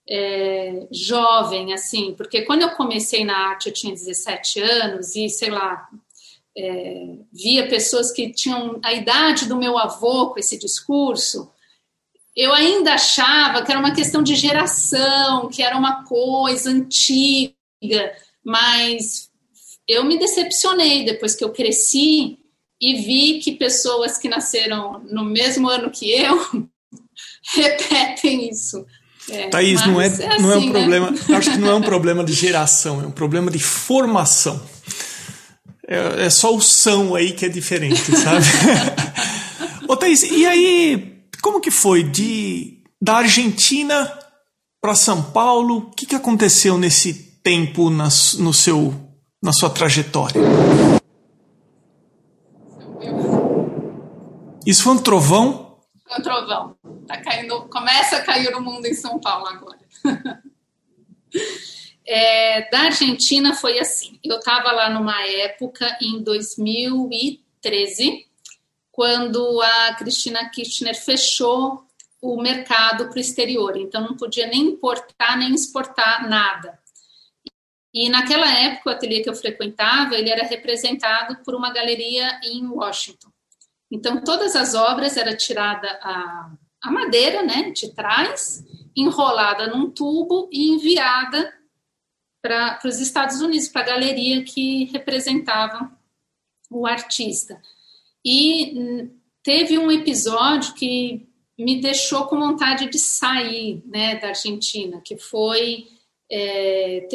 é, 0.09 0.87
jovem, 0.91 1.73
assim, 1.73 2.13
porque 2.15 2.41
quando 2.41 2.63
eu 2.63 2.71
comecei 2.71 3.23
na 3.23 3.49
arte 3.49 3.67
eu 3.67 3.73
tinha 3.73 3.93
17 3.93 4.59
anos 4.59 5.15
e, 5.15 5.29
sei 5.29 5.51
lá, 5.51 5.87
é, 6.57 7.15
via 7.31 7.67
pessoas 7.67 8.11
que 8.11 8.33
tinham 8.33 8.79
a 8.83 8.93
idade 8.93 9.47
do 9.47 9.55
meu 9.55 9.77
avô 9.77 10.31
com 10.31 10.39
esse 10.39 10.57
discurso, 10.57 11.51
eu 12.35 12.51
ainda 12.53 12.93
achava 12.93 13.63
que 13.63 13.71
era 13.71 13.79
uma 13.79 13.93
questão 13.93 14.23
de 14.23 14.33
geração, 14.33 15.49
que 15.49 15.61
era 15.61 15.77
uma 15.77 16.03
coisa 16.05 16.71
antiga, 16.71 17.53
mas 18.43 19.29
eu 19.87 20.03
me 20.03 20.17
decepcionei 20.17 21.05
depois 21.05 21.35
que 21.35 21.43
eu 21.43 21.51
cresci 21.51 22.38
e 22.81 23.01
vi 23.01 23.39
que 23.39 23.53
pessoas 23.53 24.17
que 24.17 24.29
nasceram 24.29 25.01
no 25.11 25.25
mesmo 25.25 25.67
ano 25.69 25.91
que 25.91 26.11
eu 26.11 26.69
repetem 27.53 28.49
isso. 28.49 28.85
É, 29.29 29.47
Thaís, 29.49 29.85
não 29.85 30.01
é, 30.01 30.07
é 30.07 30.39
não 30.39 30.51
é 30.51 30.55
um 30.55 30.57
assim, 30.57 30.69
né? 30.69 30.79
problema, 30.79 31.15
acho 31.37 31.51
que 31.51 31.57
não 31.57 31.69
é 31.69 31.73
um 31.75 31.81
problema 31.81 32.23
de 32.23 32.33
geração, 32.33 33.01
é 33.01 33.05
um 33.05 33.11
problema 33.11 33.51
de 33.51 33.59
formação. 33.59 34.61
É, 35.87 36.25
é 36.25 36.29
só 36.29 36.55
o 36.55 36.61
são 36.61 37.15
aí 37.15 37.33
que 37.33 37.45
é 37.45 37.49
diferente, 37.49 38.15
sabe? 38.15 38.45
Ô 39.87 39.95
Thaís, 39.95 40.23
e 40.23 40.45
aí, 40.45 41.23
como 41.41 41.59
que 41.59 41.71
foi 41.71 42.03
de 42.03 42.83
da 43.01 43.17
Argentina 43.17 44.11
para 44.81 44.95
São 44.95 45.21
Paulo? 45.21 45.77
O 45.77 45.91
que, 45.91 46.05
que 46.05 46.15
aconteceu 46.15 46.77
nesse 46.77 47.13
tempo 47.43 47.89
na, 47.89 48.09
no 48.37 48.53
seu, 48.53 48.93
na 49.41 49.51
sua 49.51 49.69
trajetória? 49.69 50.41
Isso 54.69 54.83
foi 54.83 54.93
um 54.93 55.01
trovão? 55.01 55.79
Foi 56.07 56.19
um 56.19 56.21
trovão. 56.21 56.77
Tá 57.07 57.19
caindo, 57.19 57.63
começa 57.69 58.17
a 58.17 58.21
cair 58.21 58.55
o 58.55 58.61
mundo 58.61 58.85
em 58.85 58.93
São 58.93 59.19
Paulo 59.19 59.47
agora. 59.47 59.79
é, 62.05 62.69
da 62.69 62.81
Argentina 62.81 63.55
foi 63.55 63.79
assim. 63.79 64.19
Eu 64.23 64.37
estava 64.37 64.71
lá 64.71 64.91
numa 64.91 65.25
época 65.25 65.97
em 65.99 66.21
2013, 66.21 68.27
quando 68.91 69.59
a 69.59 69.95
Cristina 69.95 70.47
Kirchner 70.51 70.95
fechou 70.95 71.83
o 72.21 72.39
mercado 72.39 73.09
para 73.09 73.17
o 73.17 73.19
exterior, 73.19 73.75
então 73.75 74.01
não 74.01 74.15
podia 74.15 74.45
nem 74.45 74.61
importar 74.61 75.35
nem 75.35 75.55
exportar 75.55 76.29
nada. 76.29 76.77
E 77.91 78.07
naquela 78.07 78.47
época, 78.47 78.91
o 78.91 78.93
ateliê 78.93 79.23
que 79.23 79.29
eu 79.31 79.35
frequentava, 79.35 80.13
ele 80.13 80.29
era 80.29 80.45
representado 80.45 81.39
por 81.43 81.55
uma 81.55 81.73
galeria 81.73 82.39
em 82.43 82.67
Washington. 82.67 83.31
Então, 83.91 84.23
todas 84.23 84.55
as 84.55 84.75
obras 84.75 85.17
era 85.17 85.35
tirada 85.35 85.87
a, 86.01 86.51
a 86.81 86.91
madeira, 86.91 87.41
né, 87.41 87.71
de 87.71 87.93
trás, 87.93 88.63
enrolada 88.95 89.67
num 89.67 89.89
tubo 89.89 90.49
e 90.51 90.69
enviada 90.69 91.53
para 92.41 92.79
os 92.85 92.99
Estados 92.99 93.41
Unidos, 93.41 93.67
para 93.67 93.81
a 93.81 93.95
galeria 93.95 94.43
que 94.43 94.85
representava 94.85 95.91
o 96.69 96.85
artista. 96.85 97.61
E 98.23 98.73
hum, 98.77 99.19
teve 99.43 99.77
um 99.77 99.91
episódio 99.91 100.73
que 100.73 101.27
me 101.57 101.81
deixou 101.81 102.25
com 102.25 102.37
vontade 102.37 102.89
de 102.89 102.97
sair 102.97 103.83
né, 103.85 104.15
da 104.15 104.29
Argentina, 104.29 105.01
que 105.01 105.17
foi 105.17 105.87
é, 106.31 107.07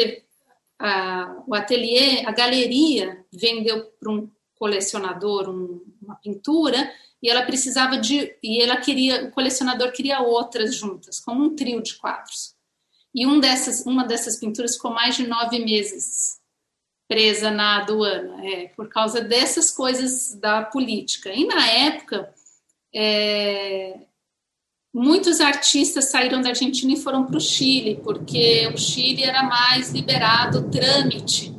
a, 0.78 1.42
o 1.46 1.54
ateliê, 1.54 2.26
a 2.26 2.32
galeria 2.32 3.24
vendeu 3.32 3.84
para 3.98 4.12
um 4.12 4.28
colecionador 4.56 5.48
um, 5.48 5.80
uma 6.04 6.16
pintura 6.16 6.92
e 7.22 7.30
ela 7.30 7.42
precisava 7.42 7.96
de 7.96 8.36
e 8.42 8.62
ela 8.62 8.76
queria 8.76 9.24
o 9.24 9.30
colecionador 9.30 9.92
queria 9.92 10.20
outras 10.20 10.74
juntas 10.76 11.18
como 11.18 11.42
um 11.42 11.56
trio 11.56 11.82
de 11.82 11.94
quadros. 11.94 12.54
E 13.14 13.26
um 13.26 13.40
dessas 13.40 13.86
uma 13.86 14.04
dessas 14.04 14.38
pinturas 14.38 14.74
ficou 14.74 14.92
mais 14.92 15.16
de 15.16 15.26
nove 15.26 15.58
meses 15.58 16.38
presa 17.08 17.50
na 17.50 17.80
aduana 17.80 18.44
é, 18.46 18.68
por 18.68 18.88
causa 18.88 19.20
dessas 19.20 19.70
coisas 19.70 20.34
da 20.34 20.62
política. 20.64 21.32
E 21.32 21.46
na 21.46 21.66
época 21.66 22.32
é, 22.94 24.00
muitos 24.92 25.40
artistas 25.40 26.10
saíram 26.10 26.40
da 26.40 26.50
Argentina 26.50 26.92
e 26.92 27.00
foram 27.00 27.24
para 27.24 27.36
o 27.36 27.40
Chile 27.40 28.00
porque 28.04 28.68
o 28.68 28.76
Chile 28.76 29.24
era 29.24 29.42
mais 29.42 29.90
liberado 29.90 30.70
trâmite 30.70 31.54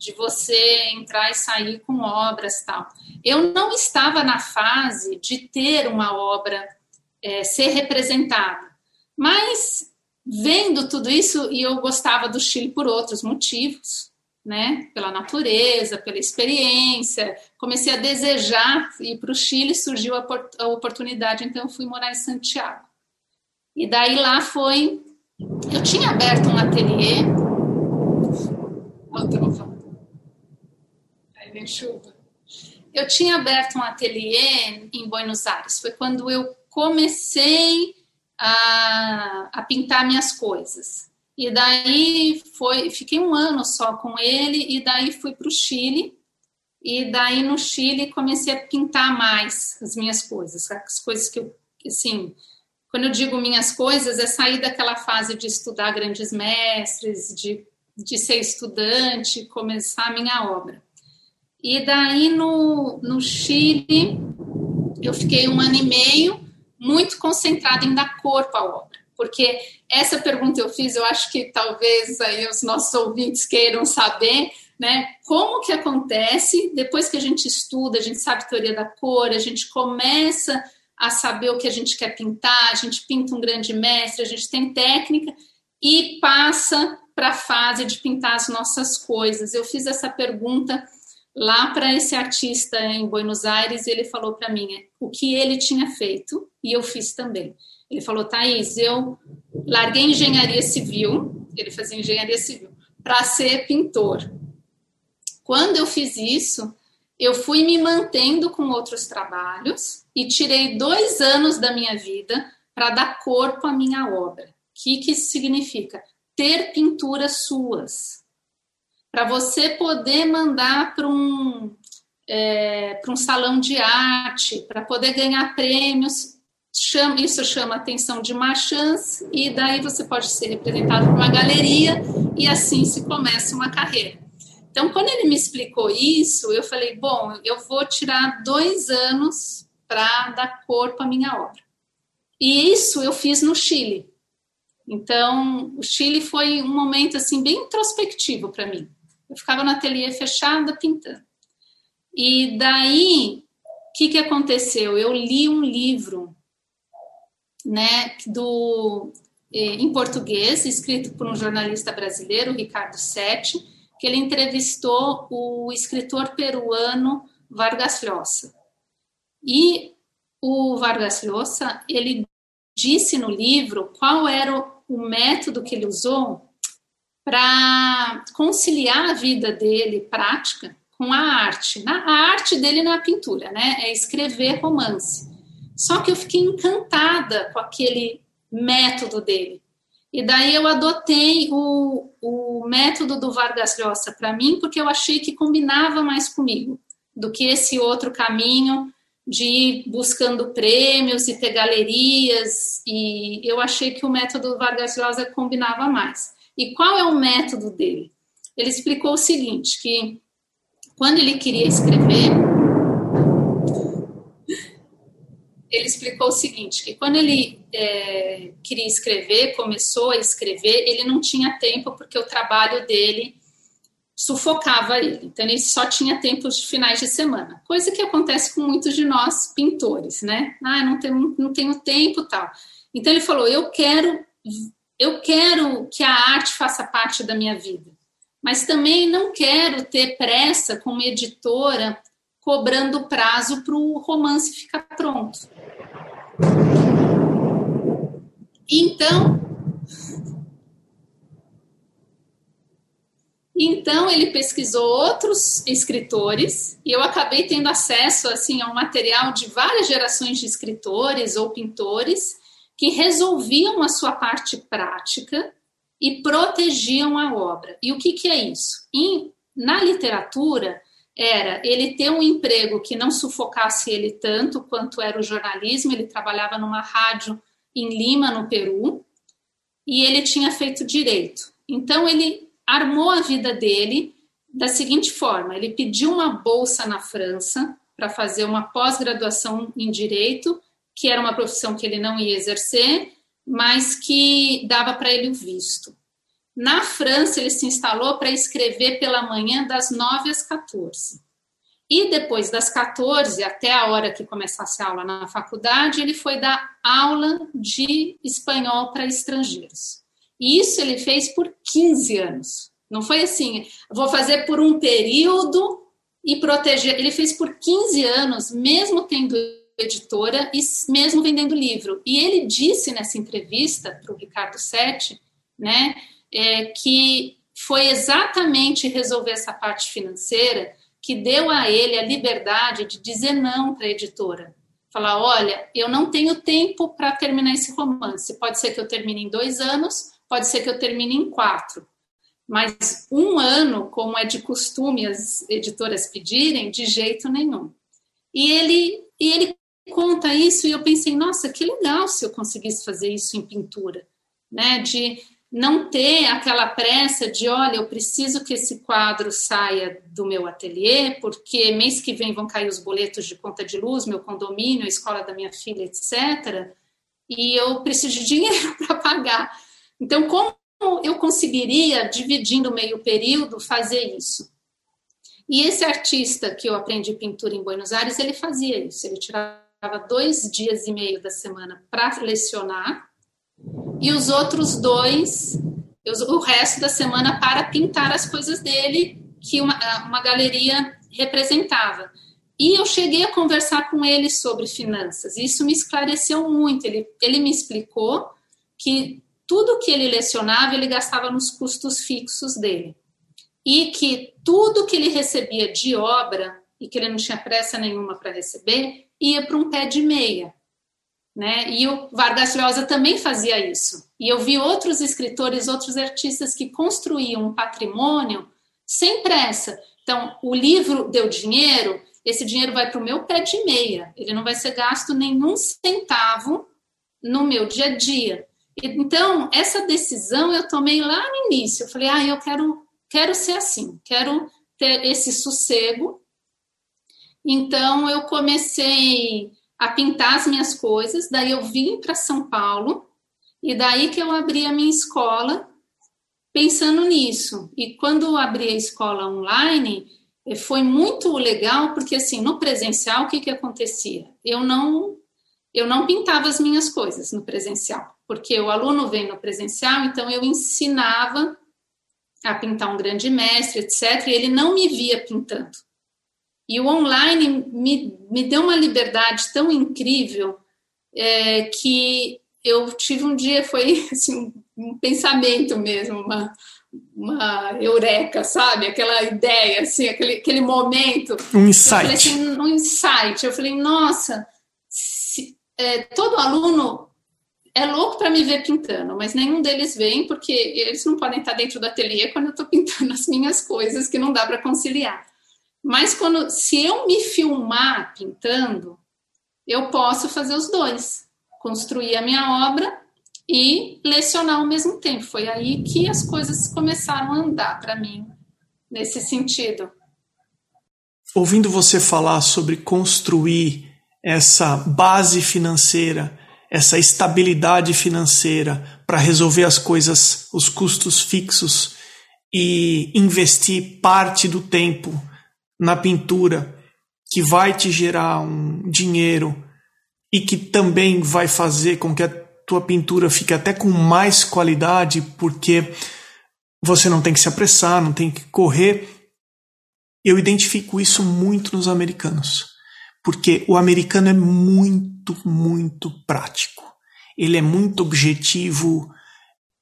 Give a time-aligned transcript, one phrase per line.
[0.00, 2.88] de você entrar e sair com obras tal.
[3.22, 6.66] Eu não estava na fase de ter uma obra
[7.22, 8.66] é, ser representada,
[9.14, 9.92] mas
[10.24, 14.10] vendo tudo isso, e eu gostava do Chile por outros motivos,
[14.42, 14.90] né?
[14.94, 21.68] Pela natureza, pela experiência, comecei a desejar ir para o Chile, surgiu a, oportunidade, então
[21.68, 22.86] fui morar em Santiago.
[23.76, 25.02] E daí lá foi.
[25.38, 27.22] Eu tinha aberto um ateliê.
[29.10, 29.70] Outro,
[31.66, 32.14] chuva.
[32.92, 35.78] Eu tinha aberto um ateliê em Buenos Aires.
[35.78, 37.94] Foi quando eu comecei
[38.38, 41.10] a, a pintar minhas coisas.
[41.36, 46.18] E daí foi, fiquei um ano só com ele e daí fui para o Chile.
[46.82, 51.54] E daí no Chile comecei a pintar mais as minhas coisas, as coisas que eu,
[51.86, 52.34] assim,
[52.90, 57.64] quando eu digo minhas coisas, é sair daquela fase de estudar grandes mestres, de,
[57.96, 60.82] de ser estudante, começar a minha obra.
[61.62, 64.18] E daí no, no Chile,
[65.02, 66.40] eu fiquei um ano e meio
[66.78, 68.98] muito concentrada em dar corpo à obra.
[69.16, 74.50] Porque essa pergunta eu fiz, eu acho que talvez aí os nossos ouvintes queiram saber,
[74.78, 75.08] né?
[75.26, 79.38] Como que acontece, depois que a gente estuda, a gente sabe teoria da cor, a
[79.38, 80.64] gente começa
[80.96, 84.28] a saber o que a gente quer pintar, a gente pinta um grande mestre, a
[84.28, 85.34] gente tem técnica
[85.82, 89.52] e passa para a fase de pintar as nossas coisas.
[89.52, 90.82] Eu fiz essa pergunta
[91.34, 95.88] lá para esse artista em Buenos Aires, ele falou para mim o que ele tinha
[95.90, 97.54] feito e eu fiz também.
[97.90, 99.18] Ele falou, Thaís, eu
[99.66, 102.70] larguei engenharia civil, ele fazia engenharia civil,
[103.02, 104.30] para ser pintor.
[105.42, 106.72] Quando eu fiz isso,
[107.18, 112.90] eu fui me mantendo com outros trabalhos e tirei dois anos da minha vida para
[112.90, 114.44] dar corpo à minha obra.
[114.44, 116.02] O que, que isso significa?
[116.36, 118.19] Ter pinturas suas
[119.10, 121.74] para você poder mandar para um,
[122.28, 126.38] é, para um salão de arte, para poder ganhar prêmios.
[126.72, 132.00] Chama, isso chama atenção de marchands, e daí você pode ser representado por uma galeria,
[132.36, 134.20] e assim se começa uma carreira.
[134.70, 140.30] Então, quando ele me explicou isso, eu falei: bom, eu vou tirar dois anos para
[140.30, 141.60] dar corpo à minha obra.
[142.40, 144.08] E isso eu fiz no Chile.
[144.86, 148.88] Então, o Chile foi um momento assim bem introspectivo para mim.
[149.30, 151.22] Eu ficava no ateliê fechada pintando.
[152.12, 154.98] E daí, o que, que aconteceu?
[154.98, 156.34] Eu li um livro,
[157.64, 159.12] né, do,
[159.54, 163.58] eh, em português, escrito por um jornalista brasileiro, Ricardo Sete,
[164.00, 168.52] que ele entrevistou o escritor peruano Vargas Llosa.
[169.42, 169.94] E
[170.42, 172.26] o Vargas Llosa, ele
[172.76, 176.49] disse no livro qual era o método que ele usou
[177.24, 181.82] para conciliar a vida dele prática com a arte.
[181.86, 183.76] A arte dele não é a pintura, né?
[183.80, 185.30] É escrever romance.
[185.76, 188.20] Só que eu fiquei encantada com aquele
[188.52, 189.62] método dele.
[190.12, 195.20] E daí eu adotei o, o método do Vargas Llosa para mim, porque eu achei
[195.20, 196.80] que combinava mais comigo
[197.14, 198.92] do que esse outro caminho
[199.26, 202.82] de ir buscando prêmios e ter galerias.
[202.86, 206.34] E eu achei que o método do Vargas Llosa combinava mais.
[206.60, 208.12] E qual é o método dele?
[208.54, 210.20] Ele explicou o seguinte, que
[210.94, 212.28] quando ele queria escrever,
[215.70, 221.18] ele explicou o seguinte, que quando ele é, queria escrever, começou a escrever, ele não
[221.18, 223.36] tinha tempo porque o trabalho dele
[224.14, 225.18] sufocava ele.
[225.22, 229.06] Então ele só tinha tempo de finais de semana, coisa que acontece com muitos de
[229.06, 230.58] nós pintores, né?
[230.62, 232.50] Ah, não tenho, não tenho tempo, tal.
[232.92, 234.22] Então ele falou: eu quero,
[235.00, 237.90] eu quero que a arte faça parte da minha vida,
[238.42, 241.98] mas também não quero ter pressa como editora
[242.42, 245.48] cobrando prazo para o romance ficar pronto.
[248.70, 249.40] Então,
[253.56, 259.88] então ele pesquisou outros escritores e eu acabei tendo acesso assim ao material de várias
[259.88, 262.39] gerações de escritores ou pintores
[262.80, 265.52] que resolviam a sua parte prática
[266.00, 267.76] e protegiam a obra.
[267.82, 268.88] E o que, que é isso?
[268.94, 270.80] Em, na literatura,
[271.14, 275.92] era ele ter um emprego que não sufocasse ele tanto quanto era o jornalismo.
[275.92, 277.38] Ele trabalhava numa rádio
[277.76, 279.04] em Lima, no Peru,
[279.86, 281.52] e ele tinha feito direito.
[281.68, 284.14] Então ele armou a vida dele
[284.48, 290.58] da seguinte forma: ele pediu uma bolsa na França para fazer uma pós-graduação em direito,
[290.94, 293.12] que era uma profissão que ele não ia exercer,
[293.46, 295.96] mas que dava para ele o visto.
[296.56, 301.20] Na França, ele se instalou para escrever pela manhã das 9 às 14.
[301.88, 306.38] E depois das 14 até a hora que começasse a aula na faculdade, ele foi
[306.38, 310.02] dar aula de espanhol para estrangeiros.
[310.38, 312.70] E isso ele fez por 15 anos.
[312.88, 315.80] Não foi assim, vou fazer por um período
[316.24, 316.98] e proteger.
[316.98, 319.36] Ele fez por 15 anos, mesmo tendo
[319.82, 322.00] editora e mesmo vendendo livro.
[322.04, 325.20] E ele disse nessa entrevista para o Ricardo Sete,
[325.58, 325.94] né,
[326.32, 333.00] é, que foi exatamente resolver essa parte financeira que deu a ele a liberdade de
[333.00, 334.54] dizer não para a editora.
[334.92, 338.38] Falar: olha, eu não tenho tempo para terminar esse romance.
[338.38, 341.86] Pode ser que eu termine em dois anos, pode ser que eu termine em quatro.
[342.48, 347.72] Mas um ano, como é de costume as editoras pedirem, de jeito nenhum.
[348.34, 349.56] E ele, e ele
[349.90, 354.06] conta isso e eu pensei, nossa, que legal se eu conseguisse fazer isso em pintura,
[354.50, 354.78] né?
[354.78, 355.18] De
[355.52, 361.18] não ter aquela pressa de, olha, eu preciso que esse quadro saia do meu ateliê,
[361.20, 364.88] porque mês que vem vão cair os boletos de conta de luz, meu condomínio, a
[364.88, 366.72] escola da minha filha, etc.
[367.28, 369.60] E eu preciso de dinheiro para pagar.
[370.00, 370.54] Então, como
[371.02, 374.50] eu conseguiria, dividindo meio período, fazer isso?
[375.48, 379.04] E esse artista que eu aprendi pintura em Buenos Aires, ele fazia isso.
[379.04, 379.69] Ele tirava
[380.08, 383.08] dois dias e meio da semana para lecionar
[384.00, 385.58] e os outros dois,
[386.28, 392.10] o resto da semana, para pintar as coisas dele que uma, uma galeria representava.
[392.58, 395.36] E eu cheguei a conversar com ele sobre finanças.
[395.36, 396.84] Isso me esclareceu muito.
[396.84, 398.28] Ele, ele me explicou
[398.78, 402.94] que tudo que ele lecionava, ele gastava nos custos fixos dele.
[403.64, 408.18] E que tudo que ele recebia de obra, e que ele não tinha pressa nenhuma
[408.18, 410.54] para receber, ia para um pé de meia.
[411.34, 411.70] Né?
[411.70, 414.08] E o Vargas Llosa também fazia isso.
[414.18, 418.48] E eu vi outros escritores, outros artistas que construíam um patrimônio
[418.86, 419.78] sem pressa.
[420.02, 424.12] Então, o livro deu dinheiro, esse dinheiro vai para o meu pé de meia.
[424.16, 426.66] Ele não vai ser gasto nenhum centavo
[427.22, 428.46] no meu dia a dia.
[428.82, 431.84] Então, essa decisão eu tomei lá no início.
[431.84, 436.20] Eu falei, ah, eu quero, quero ser assim, quero ter esse sossego.
[437.44, 439.50] Então, eu comecei
[439.80, 441.28] a pintar as minhas coisas.
[441.30, 443.08] Daí eu vim para São Paulo
[443.62, 445.68] e daí que eu abri a minha escola
[446.52, 447.72] pensando nisso.
[447.76, 450.06] E quando abri a escola online,
[450.46, 454.26] eh, foi muito legal porque assim, no presencial o que que acontecia?
[454.44, 455.18] Eu não
[455.72, 460.28] eu não pintava as minhas coisas no presencial, porque o aluno vem no presencial, então
[460.28, 461.56] eu ensinava
[462.44, 465.70] a pintar um grande mestre, etc, e ele não me via pintando.
[466.70, 470.56] E o online me, me deu uma liberdade tão incrível
[471.12, 476.52] é, que eu tive um dia, foi assim, um pensamento mesmo, uma,
[477.16, 478.86] uma eureka, sabe?
[478.86, 481.36] Aquela ideia, assim, aquele, aquele momento.
[481.52, 482.12] Um insight.
[482.12, 483.44] Assim, um insight.
[483.44, 484.46] Eu falei, nossa,
[484.88, 487.08] se, é, todo aluno
[487.74, 491.54] é louco para me ver pintando, mas nenhum deles vem porque eles não podem estar
[491.54, 495.29] dentro do ateliê quando eu estou pintando as minhas coisas que não dá para conciliar.
[495.82, 498.98] Mas quando, se eu me filmar pintando,
[499.66, 501.24] eu posso fazer os dois,
[501.60, 503.00] construir a minha obra
[503.48, 505.24] e lecionar ao mesmo tempo.
[505.24, 508.26] Foi aí que as coisas começaram a andar para mim
[508.90, 509.90] nesse sentido.
[511.34, 513.88] Ouvindo você falar sobre construir
[514.22, 516.38] essa base financeira
[516.70, 521.96] essa estabilidade financeira para resolver as coisas, os custos fixos
[522.52, 525.10] e investir parte do tempo
[525.80, 526.78] na pintura
[527.32, 529.56] que vai te gerar um dinheiro
[530.32, 532.28] e que também vai fazer com que a
[532.66, 535.92] tua pintura fique até com mais qualidade, porque
[536.84, 539.08] você não tem que se apressar, não tem que correr.
[540.24, 542.66] Eu identifico isso muito nos americanos,
[543.24, 545.10] porque o americano é muito
[545.44, 546.82] muito, prático.
[547.36, 549.12] Ele é muito objetivo,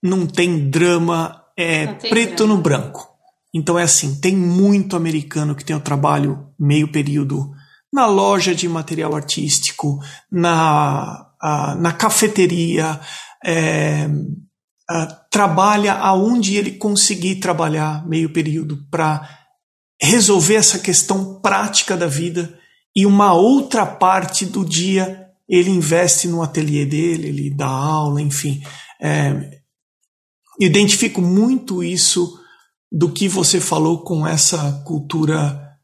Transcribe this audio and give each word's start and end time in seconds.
não 0.02 0.26
tem 0.26 0.68
drama, 0.70 1.44
é 1.56 1.86
preto 1.86 2.38
drama. 2.38 2.54
no 2.54 2.62
branco. 2.62 3.17
Então 3.54 3.78
é 3.78 3.82
assim, 3.82 4.20
tem 4.20 4.36
muito 4.36 4.96
americano 4.96 5.54
que 5.54 5.64
tem 5.64 5.74
o 5.74 5.80
trabalho 5.80 6.48
meio 6.58 6.90
período 6.92 7.50
na 7.92 8.06
loja 8.06 8.54
de 8.54 8.68
material 8.68 9.14
artístico, 9.14 9.98
na, 10.30 11.26
a, 11.40 11.74
na 11.76 11.92
cafeteria, 11.92 13.00
é, 13.44 14.08
a, 14.88 15.06
trabalha 15.30 15.94
aonde 15.94 16.56
ele 16.56 16.72
conseguir 16.72 17.36
trabalhar 17.36 18.06
meio 18.06 18.30
período 18.30 18.86
para 18.90 19.28
resolver 20.00 20.54
essa 20.54 20.78
questão 20.78 21.40
prática 21.40 21.96
da 21.96 22.06
vida 22.06 22.58
e 22.94 23.06
uma 23.06 23.32
outra 23.32 23.86
parte 23.86 24.44
do 24.44 24.64
dia 24.64 25.26
ele 25.48 25.70
investe 25.70 26.28
no 26.28 26.42
ateliê 26.42 26.84
dele, 26.84 27.28
ele 27.28 27.50
dá 27.50 27.66
aula, 27.66 28.20
enfim. 28.20 28.62
É, 29.00 29.60
identifico 30.60 31.22
muito 31.22 31.82
isso 31.82 32.38
do 32.90 33.12
que 33.12 33.28
você 33.28 33.60
falou 33.60 34.02
com 34.02 34.26
essa 34.26 34.82
cultura 34.86 35.76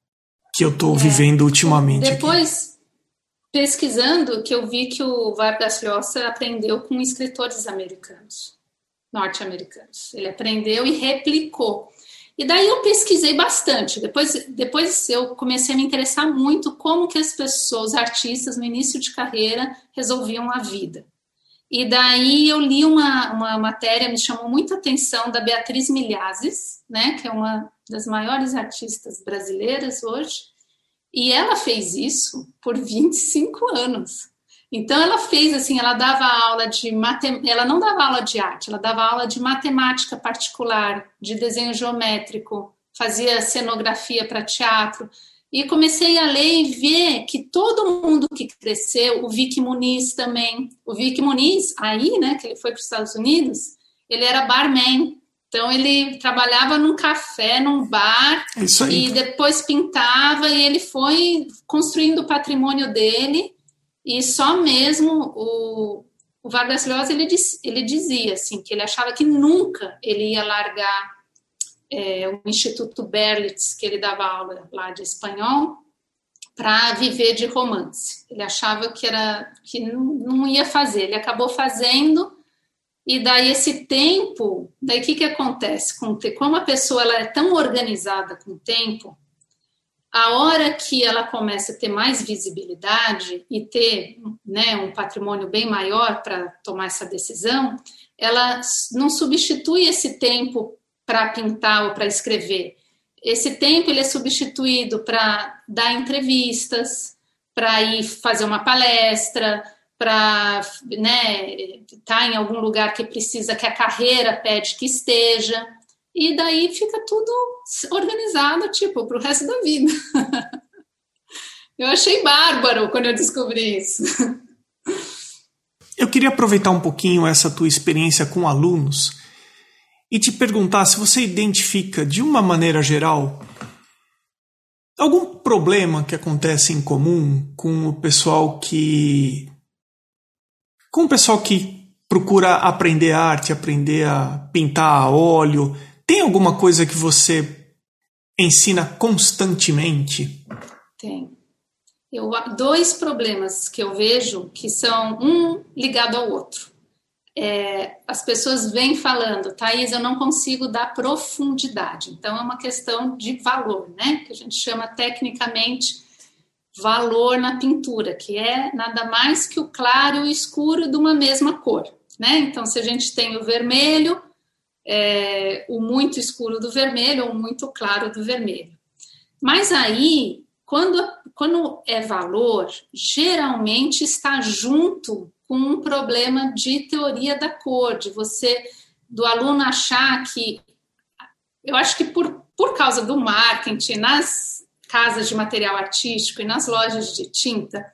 que 0.54 0.64
eu 0.64 0.70
estou 0.70 0.94
é, 0.94 0.98
vivendo 0.98 1.42
ultimamente. 1.42 2.10
Depois, 2.10 2.70
aqui. 2.70 2.78
pesquisando, 3.52 4.42
que 4.42 4.54
eu 4.54 4.66
vi 4.66 4.86
que 4.86 5.02
o 5.02 5.34
Vargas 5.34 5.82
Llosa 5.82 6.26
aprendeu 6.26 6.80
com 6.80 7.00
escritores 7.00 7.66
americanos, 7.66 8.58
norte-americanos. 9.12 10.14
Ele 10.14 10.28
aprendeu 10.28 10.86
e 10.86 10.92
replicou. 10.92 11.88
E 12.36 12.44
daí 12.44 12.66
eu 12.66 12.82
pesquisei 12.82 13.34
bastante. 13.34 14.00
Depois, 14.00 14.46
depois 14.48 15.08
eu 15.08 15.36
comecei 15.36 15.74
a 15.74 15.78
me 15.78 15.84
interessar 15.84 16.32
muito 16.32 16.74
como 16.76 17.06
que 17.06 17.18
as 17.18 17.32
pessoas, 17.32 17.90
os 17.90 17.94
artistas, 17.94 18.56
no 18.56 18.64
início 18.64 18.98
de 18.98 19.12
carreira, 19.12 19.76
resolviam 19.92 20.50
a 20.50 20.58
vida. 20.58 21.06
E 21.76 21.84
daí 21.84 22.48
eu 22.48 22.60
li 22.60 22.84
uma, 22.84 23.32
uma 23.32 23.58
matéria, 23.58 24.08
me 24.08 24.16
chamou 24.16 24.48
muita 24.48 24.76
atenção, 24.76 25.28
da 25.32 25.40
Beatriz 25.40 25.90
Milhazes, 25.90 26.84
né, 26.88 27.18
que 27.20 27.26
é 27.26 27.32
uma 27.32 27.68
das 27.90 28.06
maiores 28.06 28.54
artistas 28.54 29.20
brasileiras 29.24 30.04
hoje, 30.04 30.34
e 31.12 31.32
ela 31.32 31.56
fez 31.56 31.96
isso 31.96 32.46
por 32.62 32.78
25 32.78 33.76
anos. 33.76 34.30
Então 34.70 35.02
ela 35.02 35.18
fez 35.18 35.52
assim, 35.52 35.80
ela 35.80 35.94
dava 35.94 36.24
aula 36.24 36.66
de 36.68 36.92
matem... 36.92 37.42
ela 37.50 37.64
não 37.64 37.80
dava 37.80 38.04
aula 38.04 38.20
de 38.20 38.38
arte, 38.38 38.68
ela 38.68 38.78
dava 38.78 39.02
aula 39.02 39.26
de 39.26 39.40
matemática 39.40 40.16
particular, 40.16 41.04
de 41.20 41.34
desenho 41.34 41.74
geométrico, 41.74 42.72
fazia 42.96 43.42
cenografia 43.42 44.28
para 44.28 44.44
teatro. 44.44 45.10
E 45.54 45.62
comecei 45.68 46.18
a 46.18 46.24
ler 46.24 46.62
e 46.62 46.64
ver 46.64 47.26
que 47.26 47.44
todo 47.44 48.02
mundo 48.02 48.26
que 48.28 48.48
cresceu, 48.60 49.24
o 49.24 49.28
Vic 49.28 49.60
Muniz 49.60 50.12
também, 50.12 50.68
o 50.84 50.92
Vic 50.92 51.22
Muniz, 51.22 51.72
aí, 51.78 52.18
né, 52.18 52.34
que 52.40 52.48
ele 52.48 52.56
foi 52.56 52.72
para 52.72 52.78
os 52.78 52.82
Estados 52.82 53.14
Unidos, 53.14 53.60
ele 54.10 54.24
era 54.24 54.46
barman. 54.46 55.16
Então 55.46 55.70
ele 55.70 56.18
trabalhava 56.18 56.76
num 56.76 56.96
café, 56.96 57.60
num 57.60 57.88
bar, 57.88 58.44
e 58.90 59.12
depois 59.12 59.62
pintava 59.62 60.48
e 60.48 60.60
ele 60.60 60.80
foi 60.80 61.46
construindo 61.68 62.22
o 62.22 62.26
patrimônio 62.26 62.92
dele. 62.92 63.54
E 64.04 64.20
só 64.24 64.56
mesmo 64.56 65.12
o, 65.36 66.04
o 66.42 66.50
Vargas 66.50 66.84
Llosa 66.84 67.12
ele, 67.12 67.26
diz, 67.26 67.60
ele 67.62 67.84
dizia 67.84 68.34
assim 68.34 68.60
que 68.60 68.74
ele 68.74 68.82
achava 68.82 69.12
que 69.12 69.24
nunca 69.24 69.96
ele 70.02 70.32
ia 70.32 70.42
largar 70.42 71.13
é, 71.90 72.28
o 72.28 72.40
Instituto 72.46 73.02
Berlitz, 73.04 73.74
que 73.74 73.86
ele 73.86 73.98
dava 73.98 74.24
aula 74.24 74.68
lá 74.72 74.90
de 74.90 75.02
espanhol, 75.02 75.78
para 76.56 76.94
viver 76.94 77.34
de 77.34 77.46
romance. 77.46 78.24
Ele 78.30 78.42
achava 78.42 78.92
que 78.92 79.06
era 79.06 79.52
que 79.64 79.80
não, 79.80 80.46
ia 80.46 80.64
fazer. 80.64 81.04
Ele 81.04 81.14
acabou 81.14 81.48
fazendo 81.48 82.32
e 83.06 83.18
daí 83.18 83.50
esse 83.50 83.84
tempo, 83.84 84.72
daí 84.80 85.00
o 85.00 85.02
que, 85.02 85.14
que 85.14 85.24
acontece? 85.24 85.98
Como 86.36 86.56
a 86.56 86.60
pessoa 86.62 87.02
ela 87.02 87.18
é 87.18 87.26
tão 87.26 87.52
organizada 87.52 88.36
com 88.36 88.52
o 88.52 88.58
tempo, 88.58 89.16
a 90.10 90.38
hora 90.38 90.72
que 90.72 91.02
ela 91.02 91.24
começa 91.24 91.72
a 91.72 91.76
ter 91.76 91.88
mais 91.88 92.22
visibilidade 92.22 93.44
e 93.50 93.66
ter 93.66 94.20
né, 94.46 94.76
um 94.76 94.92
patrimônio 94.92 95.50
bem 95.50 95.68
maior 95.68 96.22
para 96.22 96.50
tomar 96.62 96.86
essa 96.86 97.04
decisão, 97.04 97.76
ela 98.16 98.60
não 98.92 99.10
substitui 99.10 99.86
esse 99.86 100.18
tempo 100.20 100.78
para 101.06 101.28
pintar 101.30 101.84
ou 101.86 101.94
para 101.94 102.06
escrever. 102.06 102.76
Esse 103.22 103.56
tempo 103.56 103.90
ele 103.90 104.00
é 104.00 104.04
substituído 104.04 105.00
para 105.00 105.62
dar 105.66 105.92
entrevistas, 105.92 107.16
para 107.54 107.82
ir 107.82 108.02
fazer 108.02 108.44
uma 108.44 108.62
palestra, 108.62 109.62
para 109.98 110.60
né, 110.86 111.54
estar 111.90 112.20
tá 112.20 112.26
em 112.26 112.36
algum 112.36 112.60
lugar 112.60 112.92
que 112.92 113.04
precisa 113.04 113.54
que 113.54 113.64
a 113.64 113.74
carreira 113.74 114.36
pede 114.36 114.76
que 114.76 114.84
esteja. 114.84 115.66
E 116.14 116.36
daí 116.36 116.72
fica 116.74 117.02
tudo 117.06 117.32
organizado, 117.90 118.70
tipo, 118.70 119.06
para 119.06 119.18
o 119.18 119.20
resto 119.20 119.46
da 119.46 119.60
vida. 119.62 119.92
eu 121.78 121.88
achei 121.88 122.22
bárbaro 122.22 122.90
quando 122.90 123.06
eu 123.06 123.14
descobri 123.14 123.78
isso. 123.78 124.04
Eu 125.96 126.08
queria 126.08 126.28
aproveitar 126.28 126.70
um 126.70 126.80
pouquinho 126.80 127.26
essa 127.26 127.50
tua 127.50 127.66
experiência 127.66 128.26
com 128.26 128.46
alunos 128.46 129.23
e 130.10 130.18
te 130.18 130.32
perguntar 130.32 130.84
se 130.84 130.98
você 130.98 131.22
identifica, 131.22 132.04
de 132.04 132.22
uma 132.22 132.40
maneira 132.40 132.82
geral, 132.82 133.40
algum 134.98 135.36
problema 135.36 136.04
que 136.04 136.14
acontece 136.14 136.72
em 136.72 136.80
comum 136.80 137.52
com 137.56 137.88
o 137.88 138.00
pessoal 138.00 138.58
que. 138.58 139.50
com 140.90 141.04
o 141.04 141.08
pessoal 141.08 141.40
que 141.40 141.74
procura 142.08 142.56
aprender 142.56 143.12
arte, 143.12 143.52
aprender 143.52 144.06
a 144.06 144.48
pintar 144.52 145.02
a 145.02 145.10
óleo, 145.10 145.76
tem 146.06 146.20
alguma 146.20 146.58
coisa 146.58 146.86
que 146.86 146.94
você 146.94 147.76
ensina 148.38 148.84
constantemente? 148.84 150.44
Tem. 150.98 151.30
Eu, 152.12 152.30
dois 152.56 152.92
problemas 152.92 153.68
que 153.68 153.82
eu 153.82 153.94
vejo 153.94 154.48
que 154.54 154.68
são 154.68 155.18
um 155.20 155.64
ligado 155.76 156.16
ao 156.16 156.30
outro. 156.30 156.73
É, 157.36 157.96
as 158.06 158.24
pessoas 158.24 158.70
vêm 158.70 158.94
falando, 158.94 159.54
Thaís, 159.54 159.90
eu 159.90 159.98
não 159.98 160.16
consigo 160.16 160.68
dar 160.68 160.94
profundidade. 160.94 162.10
Então, 162.10 162.36
é 162.36 162.40
uma 162.40 162.58
questão 162.58 163.16
de 163.16 163.38
valor, 163.38 163.90
né? 163.96 164.24
Que 164.24 164.32
a 164.32 164.36
gente 164.36 164.54
chama 164.54 164.86
tecnicamente 164.86 166.04
valor 166.76 167.38
na 167.38 167.58
pintura, 167.58 168.14
que 168.14 168.38
é 168.38 168.72
nada 168.74 169.06
mais 169.06 169.46
que 169.46 169.58
o 169.58 169.68
claro 169.68 170.18
e 170.18 170.20
o 170.20 170.26
escuro 170.26 170.90
de 170.90 170.96
uma 170.96 171.14
mesma 171.14 171.58
cor, 171.58 171.92
né? 172.18 172.38
Então, 172.38 172.66
se 172.66 172.78
a 172.78 172.82
gente 172.82 173.14
tem 173.14 173.36
o 173.36 173.44
vermelho, 173.44 174.22
é, 174.86 175.64
o 175.68 175.80
muito 175.80 176.20
escuro 176.20 176.60
do 176.60 176.70
vermelho 176.70 177.24
ou 177.24 177.30
o 177.32 177.34
muito 177.34 177.66
claro 177.68 178.12
do 178.12 178.22
vermelho. 178.22 178.72
Mas 179.40 179.72
aí 179.72 180.44
quando, 180.64 180.98
quando 181.34 181.82
é 181.86 182.00
valor, 182.00 182.68
geralmente 182.92 184.02
está 184.02 184.40
junto 184.40 185.32
com 185.46 185.56
um 185.56 185.80
problema 185.80 186.52
de 186.54 186.88
teoria 186.88 187.38
da 187.38 187.48
cor, 187.48 187.98
de 187.98 188.10
você, 188.10 188.64
do 189.08 189.24
aluno 189.24 189.62
achar 189.62 190.24
que. 190.32 190.60
Eu 191.62 191.76
acho 191.76 191.96
que 191.96 192.04
por, 192.04 192.44
por 192.56 192.74
causa 192.74 193.04
do 193.04 193.18
marketing, 193.18 193.96
nas 193.96 194.62
casas 194.88 195.28
de 195.28 195.34
material 195.34 195.76
artístico 195.76 196.42
e 196.42 196.44
nas 196.44 196.66
lojas 196.66 197.14
de 197.14 197.30
tinta, 197.30 197.84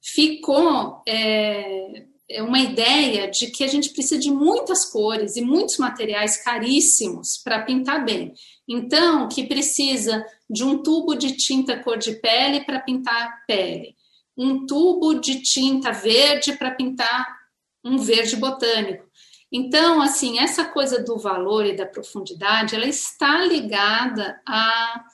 ficou 0.00 1.02
é, 1.06 2.04
é 2.30 2.42
uma 2.42 2.58
ideia 2.58 3.30
de 3.30 3.46
que 3.46 3.64
a 3.64 3.66
gente 3.66 3.90
precisa 3.90 4.20
de 4.20 4.30
muitas 4.30 4.84
cores 4.84 5.36
e 5.36 5.40
muitos 5.40 5.78
materiais 5.78 6.36
caríssimos 6.42 7.38
para 7.38 7.62
pintar 7.62 8.04
bem. 8.04 8.34
Então, 8.68 9.28
que 9.28 9.46
precisa 9.46 10.24
de 10.48 10.62
um 10.62 10.82
tubo 10.82 11.14
de 11.14 11.32
tinta 11.32 11.78
cor 11.78 11.96
de 11.96 12.12
pele 12.16 12.60
para 12.60 12.80
pintar 12.80 13.44
pele, 13.46 13.96
um 14.38 14.64
tubo 14.64 15.14
de 15.14 15.42
tinta 15.42 15.90
verde 15.90 16.52
para 16.52 16.70
pintar 16.70 17.26
um 17.84 17.98
verde 17.98 18.36
botânico. 18.36 19.04
Então, 19.50 20.00
assim, 20.00 20.38
essa 20.38 20.64
coisa 20.64 21.02
do 21.02 21.18
valor 21.18 21.66
e 21.66 21.76
da 21.76 21.84
profundidade, 21.84 22.74
ela 22.74 22.86
está 22.86 23.44
ligada 23.44 24.40
à, 24.46 25.04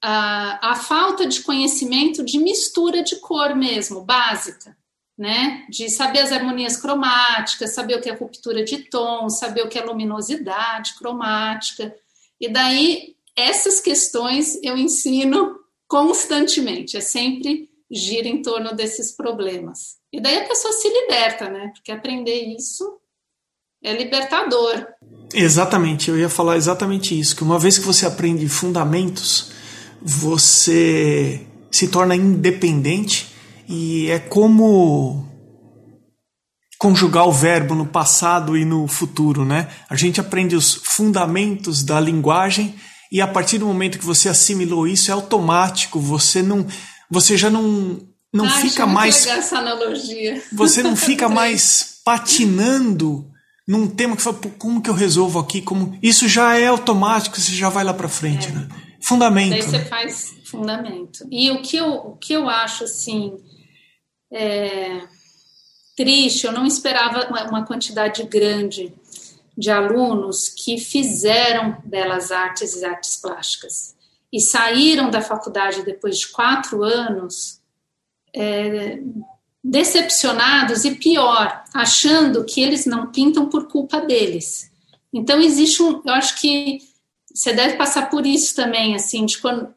à, 0.00 0.70
à 0.70 0.74
falta 0.76 1.26
de 1.26 1.42
conhecimento 1.42 2.24
de 2.24 2.38
mistura 2.38 3.02
de 3.02 3.16
cor 3.16 3.54
mesmo, 3.54 4.02
básica 4.04 4.76
né? 5.16 5.66
De 5.68 5.88
saber 5.88 6.20
as 6.20 6.32
harmonias 6.32 6.76
cromáticas, 6.76 7.74
saber 7.74 7.96
o 7.96 8.00
que 8.00 8.08
é 8.08 8.12
ruptura 8.14 8.64
de 8.64 8.78
tom, 8.78 9.28
saber 9.28 9.62
o 9.62 9.68
que 9.68 9.78
é 9.78 9.84
luminosidade 9.84 10.94
cromática. 10.98 11.94
E 12.40 12.48
daí, 12.48 13.14
essas 13.36 13.80
questões 13.80 14.58
eu 14.62 14.76
ensino 14.76 15.60
constantemente, 15.86 16.96
é 16.96 17.00
sempre 17.00 17.70
gira 17.92 18.26
em 18.26 18.40
torno 18.40 18.74
desses 18.74 19.14
problemas. 19.14 19.96
E 20.12 20.20
daí 20.20 20.38
a 20.38 20.48
pessoa 20.48 20.72
se 20.72 20.88
liberta, 20.88 21.48
né? 21.50 21.70
Porque 21.74 21.92
aprender 21.92 22.56
isso 22.56 22.98
é 23.84 23.92
libertador. 23.92 24.86
Exatamente, 25.34 26.08
eu 26.10 26.18
ia 26.18 26.28
falar 26.28 26.56
exatamente 26.56 27.18
isso, 27.18 27.36
que 27.36 27.42
uma 27.42 27.58
vez 27.58 27.78
que 27.78 27.84
você 27.84 28.06
aprende 28.06 28.48
fundamentos, 28.48 29.52
você 30.00 31.46
se 31.70 31.88
torna 31.88 32.14
independente 32.14 33.32
e 33.68 34.10
é 34.10 34.18
como 34.18 35.26
conjugar 36.78 37.28
o 37.28 37.32
verbo 37.32 37.74
no 37.74 37.86
passado 37.86 38.56
e 38.56 38.64
no 38.64 38.86
futuro, 38.88 39.44
né? 39.44 39.68
A 39.88 39.96
gente 39.96 40.20
aprende 40.20 40.56
os 40.56 40.74
fundamentos 40.74 41.82
da 41.82 42.00
linguagem 42.00 42.74
e 43.10 43.20
a 43.20 43.26
partir 43.26 43.58
do 43.58 43.66
momento 43.66 43.98
que 43.98 44.04
você 44.04 44.28
assimilou 44.28 44.86
isso 44.86 45.10
é 45.10 45.14
automático, 45.14 46.00
você 46.00 46.42
não 46.42 46.66
você 47.12 47.36
já 47.36 47.50
não 47.50 48.00
não 48.32 48.46
ah, 48.46 48.50
fica 48.52 48.86
mais 48.86 49.26
essa 49.26 49.58
analogia. 49.58 50.42
Você 50.50 50.82
não 50.82 50.96
fica 50.96 51.28
mais 51.30 52.00
patinando 52.02 53.30
num 53.68 53.86
tema 53.86 54.16
que 54.16 54.22
fala, 54.22 54.38
como 54.58 54.80
que 54.80 54.88
eu 54.88 54.94
resolvo 54.94 55.38
aqui, 55.38 55.60
como 55.60 55.98
isso 56.02 56.26
já 56.26 56.58
é 56.58 56.66
automático, 56.66 57.38
você 57.38 57.52
já 57.52 57.68
vai 57.68 57.84
lá 57.84 57.92
para 57.92 58.08
frente, 58.08 58.48
é. 58.48 58.52
né? 58.52 58.68
Fundamento. 59.02 59.50
Daí 59.50 59.62
você 59.62 59.84
faz 59.84 60.34
fundamento. 60.46 61.28
E 61.30 61.50
o 61.50 61.60
que 61.60 61.76
eu 61.76 61.92
o 61.92 62.16
que 62.16 62.32
eu 62.32 62.48
acho 62.48 62.84
assim, 62.84 63.36
é, 64.32 65.02
triste, 65.94 66.46
eu 66.46 66.52
não 66.52 66.64
esperava 66.64 67.28
uma 67.50 67.66
quantidade 67.66 68.22
grande 68.22 68.90
de 69.58 69.70
alunos 69.70 70.48
que 70.48 70.78
fizeram 70.78 71.76
belas 71.84 72.32
artes 72.32 72.76
e 72.76 72.84
artes 72.86 73.16
plásticas 73.16 73.94
e 74.32 74.40
saíram 74.40 75.10
da 75.10 75.20
faculdade 75.20 75.84
depois 75.84 76.18
de 76.18 76.28
quatro 76.28 76.82
anos 76.82 77.60
é, 78.34 78.98
decepcionados 79.62 80.84
e 80.84 80.94
pior, 80.94 81.62
achando 81.74 82.44
que 82.44 82.62
eles 82.62 82.86
não 82.86 83.12
pintam 83.12 83.48
por 83.48 83.68
culpa 83.68 84.00
deles. 84.00 84.70
Então 85.12 85.40
existe 85.40 85.82
um, 85.82 86.00
eu 86.04 86.14
acho 86.14 86.40
que 86.40 86.78
você 87.32 87.52
deve 87.52 87.76
passar 87.76 88.08
por 88.10 88.26
isso 88.26 88.54
também, 88.54 88.94
assim, 88.94 89.26
de 89.26 89.38
quando, 89.38 89.72